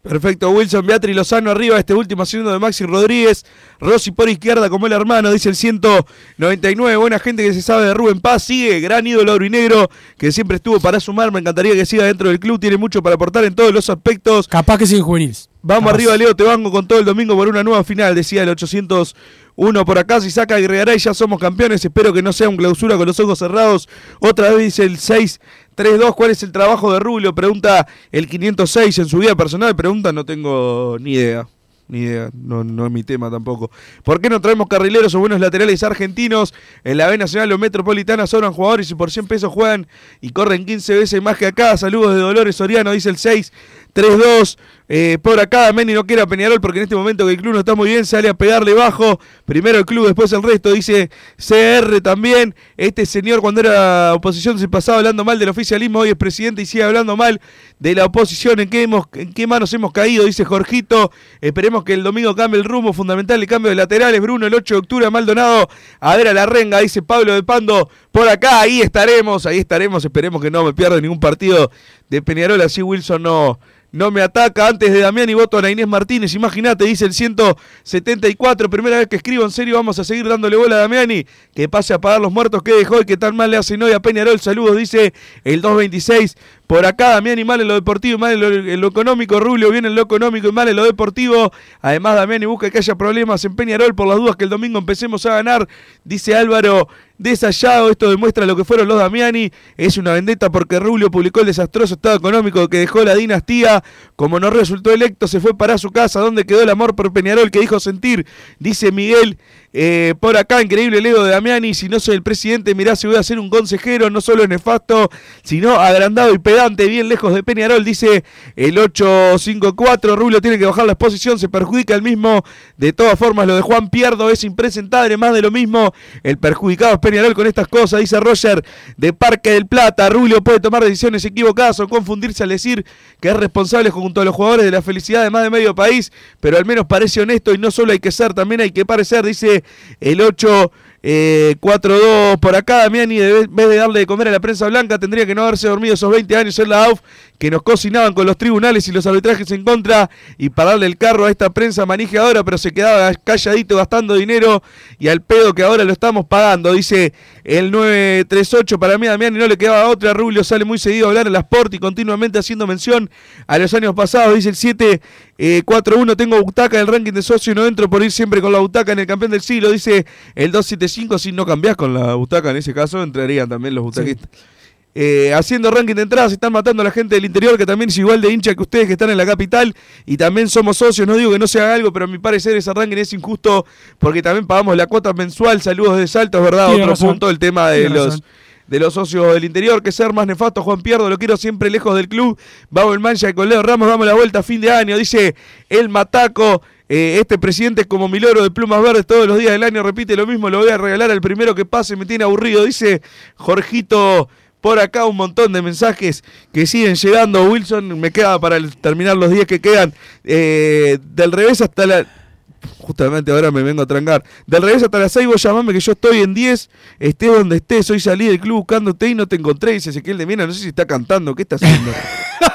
[0.00, 3.44] Perfecto, Wilson, Beatriz Lozano arriba, este último haciendo de Maxi Rodríguez,
[3.80, 7.94] Rossi por izquierda como el hermano, dice el 199, buena gente que se sabe de
[7.94, 12.04] Rubén Paz, sigue, gran ídolo aurinegro, que siempre estuvo para sumar, me encantaría que siga
[12.04, 14.46] dentro del club, tiene mucho para aportar en todos los aspectos.
[14.46, 15.50] Capaz que siguen juveniles.
[15.60, 15.94] Vamos Capaz.
[15.96, 18.50] arriba, Leo, te banco con todo el domingo por una nueva final, decía el
[19.56, 20.20] 801 por acá.
[20.20, 21.84] Si saca agregará y ya somos campeones.
[21.84, 23.88] Espero que no sea un clausura con los ojos cerrados.
[24.20, 26.14] Otra vez dice el 632.
[26.14, 27.34] ¿Cuál es el trabajo de Rubio?
[27.34, 29.74] Pregunta el 506 en su vida personal.
[29.74, 31.48] Pregunta, no tengo ni idea.
[31.88, 33.70] Ni idea, no, no es mi tema tampoco.
[34.02, 36.52] ¿Por qué no traemos carrileros o buenos laterales argentinos?
[36.82, 39.86] En la B Nacional o Metropolitana sobran jugadores y por 100 pesos juegan
[40.20, 41.76] y corren 15 veces más que acá.
[41.76, 44.58] Saludos de Dolores Soriano, dice el 632.
[44.88, 47.54] Eh, por acá, Meni no quiere a Peñarol porque en este momento que el club
[47.54, 49.18] no está muy bien, sale a pegarle bajo.
[49.44, 52.54] Primero el club, después el resto, dice CR también.
[52.76, 56.66] Este señor cuando era oposición se pasaba hablando mal del oficialismo, hoy es presidente y
[56.66, 57.40] sigue hablando mal
[57.80, 58.60] de la oposición.
[58.60, 60.24] ¿En qué, hemos, en qué manos hemos caído?
[60.24, 61.10] Dice Jorgito.
[61.40, 64.20] Esperemos que el domingo cambie el rumbo fundamental, el cambio de laterales.
[64.20, 65.68] Bruno, el 8 de octubre, Maldonado.
[65.98, 67.90] A ver a la renga, dice Pablo de Pando.
[68.12, 70.04] Por acá, ahí estaremos, ahí estaremos.
[70.04, 71.72] Esperemos que no me pierda ningún partido
[72.08, 73.58] de Peñarol, así Wilson no
[73.92, 76.34] no me ataca antes de Damián y voto a Inés Martínez.
[76.34, 78.68] Imagínate, dice el 174.
[78.68, 81.26] Primera vez que escribo, en serio, vamos a seguir dándole bola a Damiani.
[81.54, 83.92] Que pase a pagar los muertos que dejó y que tan mal le hacen hoy
[83.92, 84.38] a Peñarol.
[84.40, 85.14] Saludos, dice
[85.44, 86.36] el 226.
[86.66, 89.38] Por acá, Damiani mal en lo deportivo y mal en lo, económico.
[89.38, 91.52] Rubio bien en lo económico y mal en lo deportivo.
[91.80, 95.24] Además, Damiani busca que haya problemas en Peñarol por las dudas que el domingo empecemos
[95.26, 95.68] a ganar.
[96.04, 96.88] Dice Álvaro
[97.18, 97.90] desayado.
[97.90, 99.52] Esto demuestra lo que fueron los Damiani.
[99.76, 103.82] Es una vendetta porque Rubio publicó el desastroso estado económico que dejó la dinastía.
[104.16, 107.50] Como no resultó electo, se fue para su casa, donde quedó el amor por Peñarol
[107.50, 108.26] que dijo sentir.
[108.58, 109.38] Dice Miguel.
[109.78, 111.74] Eh, por acá, increíble Leo de Damiani.
[111.74, 114.08] Si no soy el presidente, mirá si voy a ser un consejero.
[114.08, 115.10] No solo nefasto,
[115.42, 117.84] sino agrandado y pedante, bien lejos de Peñarol.
[117.84, 118.24] Dice
[118.56, 120.16] el 854.
[120.16, 122.42] Rubio tiene que bajar la exposición, se perjudica el mismo.
[122.78, 125.92] De todas formas, lo de Juan Pierdo es impresentable, más de lo mismo.
[126.22, 128.64] El perjudicado es Peñarol con estas cosas, dice Roger
[128.96, 130.08] de Parque del Plata.
[130.08, 132.86] Rubio puede tomar decisiones equivocadas o confundirse al decir
[133.20, 136.10] que es responsable junto a los jugadores de la felicidad de más de medio país,
[136.40, 139.22] pero al menos parece honesto y no solo hay que ser, también hay que parecer,
[139.22, 139.65] dice
[140.00, 140.72] el 8.
[141.08, 144.98] Eh, 4-2 por acá, Damiani, en vez de darle de comer a la prensa blanca,
[144.98, 147.00] tendría que no haberse dormido esos 20 años en la AUF,
[147.38, 151.26] que nos cocinaban con los tribunales y los arbitrajes en contra, y pararle el carro
[151.26, 154.62] a esta prensa manejadora, pero se quedaba calladito gastando dinero
[154.98, 157.12] y al pedo que ahora lo estamos pagando, dice
[157.44, 158.78] el 938.
[158.78, 160.12] Para mí, a Damiani no le quedaba otra.
[160.12, 163.10] Rubio sale muy seguido a hablar en la Sport y continuamente haciendo mención
[163.46, 165.00] a los años pasados, dice el 7.
[165.38, 168.40] Eh, 4-1, tengo butaca en el ranking de socio y no entro por ir siempre
[168.40, 171.18] con la butaca en el campeón del siglo, dice el 275.
[171.18, 174.28] Si no cambiás con la butaca en ese caso, entrarían también los butaquistas.
[174.98, 177.98] Eh, haciendo ranking de entradas, están matando a la gente del interior, que también es
[177.98, 179.74] igual de hincha que ustedes que están en la capital,
[180.06, 181.06] y también somos socios.
[181.06, 183.66] No digo que no se haga algo, pero a mi parecer ese ranking es injusto
[183.98, 185.60] porque también pagamos la cuota mensual.
[185.60, 186.68] Saludos de Salto, es verdad.
[186.68, 187.08] Tiene Otro razón.
[187.10, 188.22] punto, el tema de Tiene los razón.
[188.68, 191.94] de los socios del interior, que ser más nefasto, Juan Pierdo, lo quiero siempre lejos
[191.94, 192.38] del club.
[192.70, 195.34] Vamos el mancha con Leo Ramos, damos la vuelta a fin de año, dice
[195.68, 196.62] el Mataco.
[196.88, 199.82] Eh, este presidente es como mi loro de plumas verdes todos los días del año,
[199.82, 203.02] repite lo mismo, lo voy a regalar al primero que pase, me tiene aburrido, dice
[203.34, 204.30] Jorgito.
[204.66, 207.44] Por acá un montón de mensajes que siguen llegando.
[207.44, 209.94] Wilson, me queda para terminar los 10 que quedan.
[210.24, 212.04] Eh, del revés hasta la...
[212.78, 214.24] Justamente ahora me vengo a trancar.
[214.44, 216.68] Del revés hasta las 6 vos llamame que yo estoy en 10.
[216.98, 217.88] Estés donde estés.
[217.92, 219.70] Hoy salí del club buscándote y no te encontré.
[219.70, 220.48] Dice Ezequiel de Miena.
[220.48, 221.32] No sé si está cantando.
[221.36, 221.92] ¿Qué está haciendo?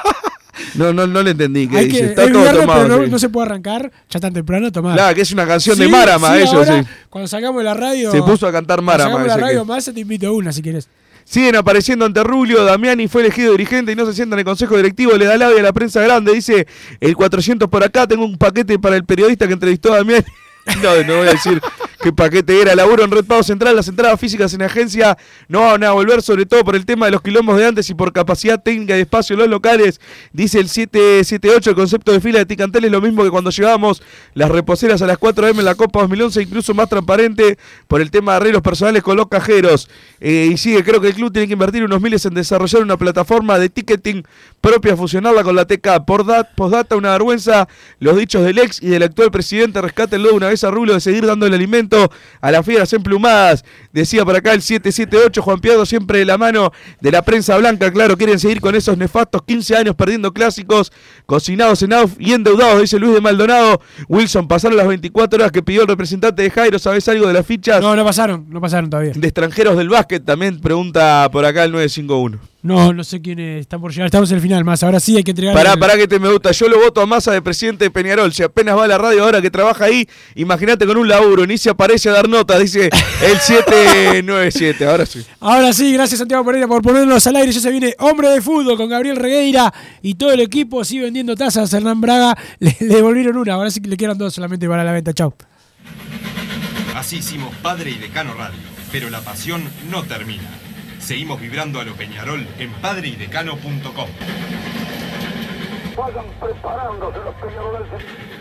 [0.74, 1.66] no, no, no le entendí.
[1.66, 2.82] Que está es todo viernes, tomado.
[2.82, 4.70] pero no, se puede arrancar ya tan temprano.
[4.70, 4.96] Tomar.
[4.96, 6.88] Claro, que es una canción de Marama, eso, ahora, sí.
[7.08, 8.10] Cuando sacamos la radio.
[8.12, 10.32] Se puso a cantar cuando Marama, sacamos de la radio que- más, te invito a
[10.32, 10.90] una si quieres.
[11.32, 14.76] Siguen apareciendo ante Rubio, Damiani fue elegido dirigente y no se sienta en el consejo
[14.76, 16.66] directivo, le da labia a la prensa grande, dice
[17.00, 20.26] el 400 por acá, tengo un paquete para el periodista que entrevistó a Damiani.
[20.80, 21.60] No, no voy a decir
[22.02, 22.74] qué paquete era.
[22.74, 25.16] Laburo en Red Pago Central, las entradas físicas en agencia
[25.48, 27.94] no van a volver, sobre todo por el tema de los quilombos de antes y
[27.94, 30.00] por capacidad técnica y espacio en los locales.
[30.32, 34.02] Dice el 778, el concepto de fila de Ticantel es lo mismo que cuando llevábamos
[34.34, 38.10] las reposeras a las 4 am en la Copa 2011, incluso más transparente por el
[38.10, 39.88] tema de arreglos personales con los cajeros.
[40.20, 42.96] Eh, y sigue, creo que el club tiene que invertir unos miles en desarrollar una
[42.96, 44.24] plataforma de ticketing
[44.60, 46.04] propia, fusionarla con la TK.
[46.04, 47.68] Por dat, postdata, una vergüenza
[48.00, 49.80] los dichos del ex y del actual presidente.
[49.80, 51.91] Rescátenlo de una vez a Rulo de seguir dando el alimento
[52.40, 53.64] a las fieras emplumadas.
[53.92, 57.92] Decía por acá el 778, Juan Pierdo siempre de la mano de la prensa blanca.
[57.92, 60.92] Claro, quieren seguir con esos nefastos 15 años perdiendo clásicos,
[61.26, 63.80] cocinados en AUF y endeudados, dice Luis de Maldonado.
[64.08, 66.78] Wilson, pasaron las 24 horas que pidió el representante de Jairo.
[66.78, 67.80] ¿Sabes algo de las fichas?
[67.80, 69.12] No, no pasaron, no pasaron todavía.
[69.14, 72.51] De extranjeros del básquet, también pregunta por acá el 951.
[72.64, 74.06] No, no sé quién está por llegar.
[74.06, 74.84] Estamos en el final, más.
[74.84, 75.52] Ahora sí hay que entregar.
[75.52, 76.52] Pará, el- pará que te me gusta.
[76.52, 78.32] Yo lo voto a Massa de presidente de Peñarol.
[78.32, 81.58] Si apenas va a la radio ahora que trabaja ahí, imagínate con un laburo, ni
[81.58, 82.88] se aparece a dar nota, dice
[83.22, 84.86] el 797.
[84.86, 85.24] Ahora sí.
[85.40, 87.50] Ahora sí, gracias Santiago Pereira por ponernos al aire.
[87.50, 90.84] Ya se viene Hombre de Fútbol con Gabriel Regueira y todo el equipo.
[90.84, 91.72] Sigue vendiendo tazas.
[91.72, 93.54] Hernán Braga le, le devolvieron una.
[93.54, 95.12] Ahora sí que le quedan dos solamente para la venta.
[95.12, 95.34] Chau.
[96.94, 98.58] Así hicimos Padre y Decano Radio,
[98.92, 100.42] pero la pasión no termina.
[101.02, 104.08] Seguimos vibrando a lo Peñarol en padreidecano.com.
[105.96, 108.31] Vayan preparándose los peñarolenses.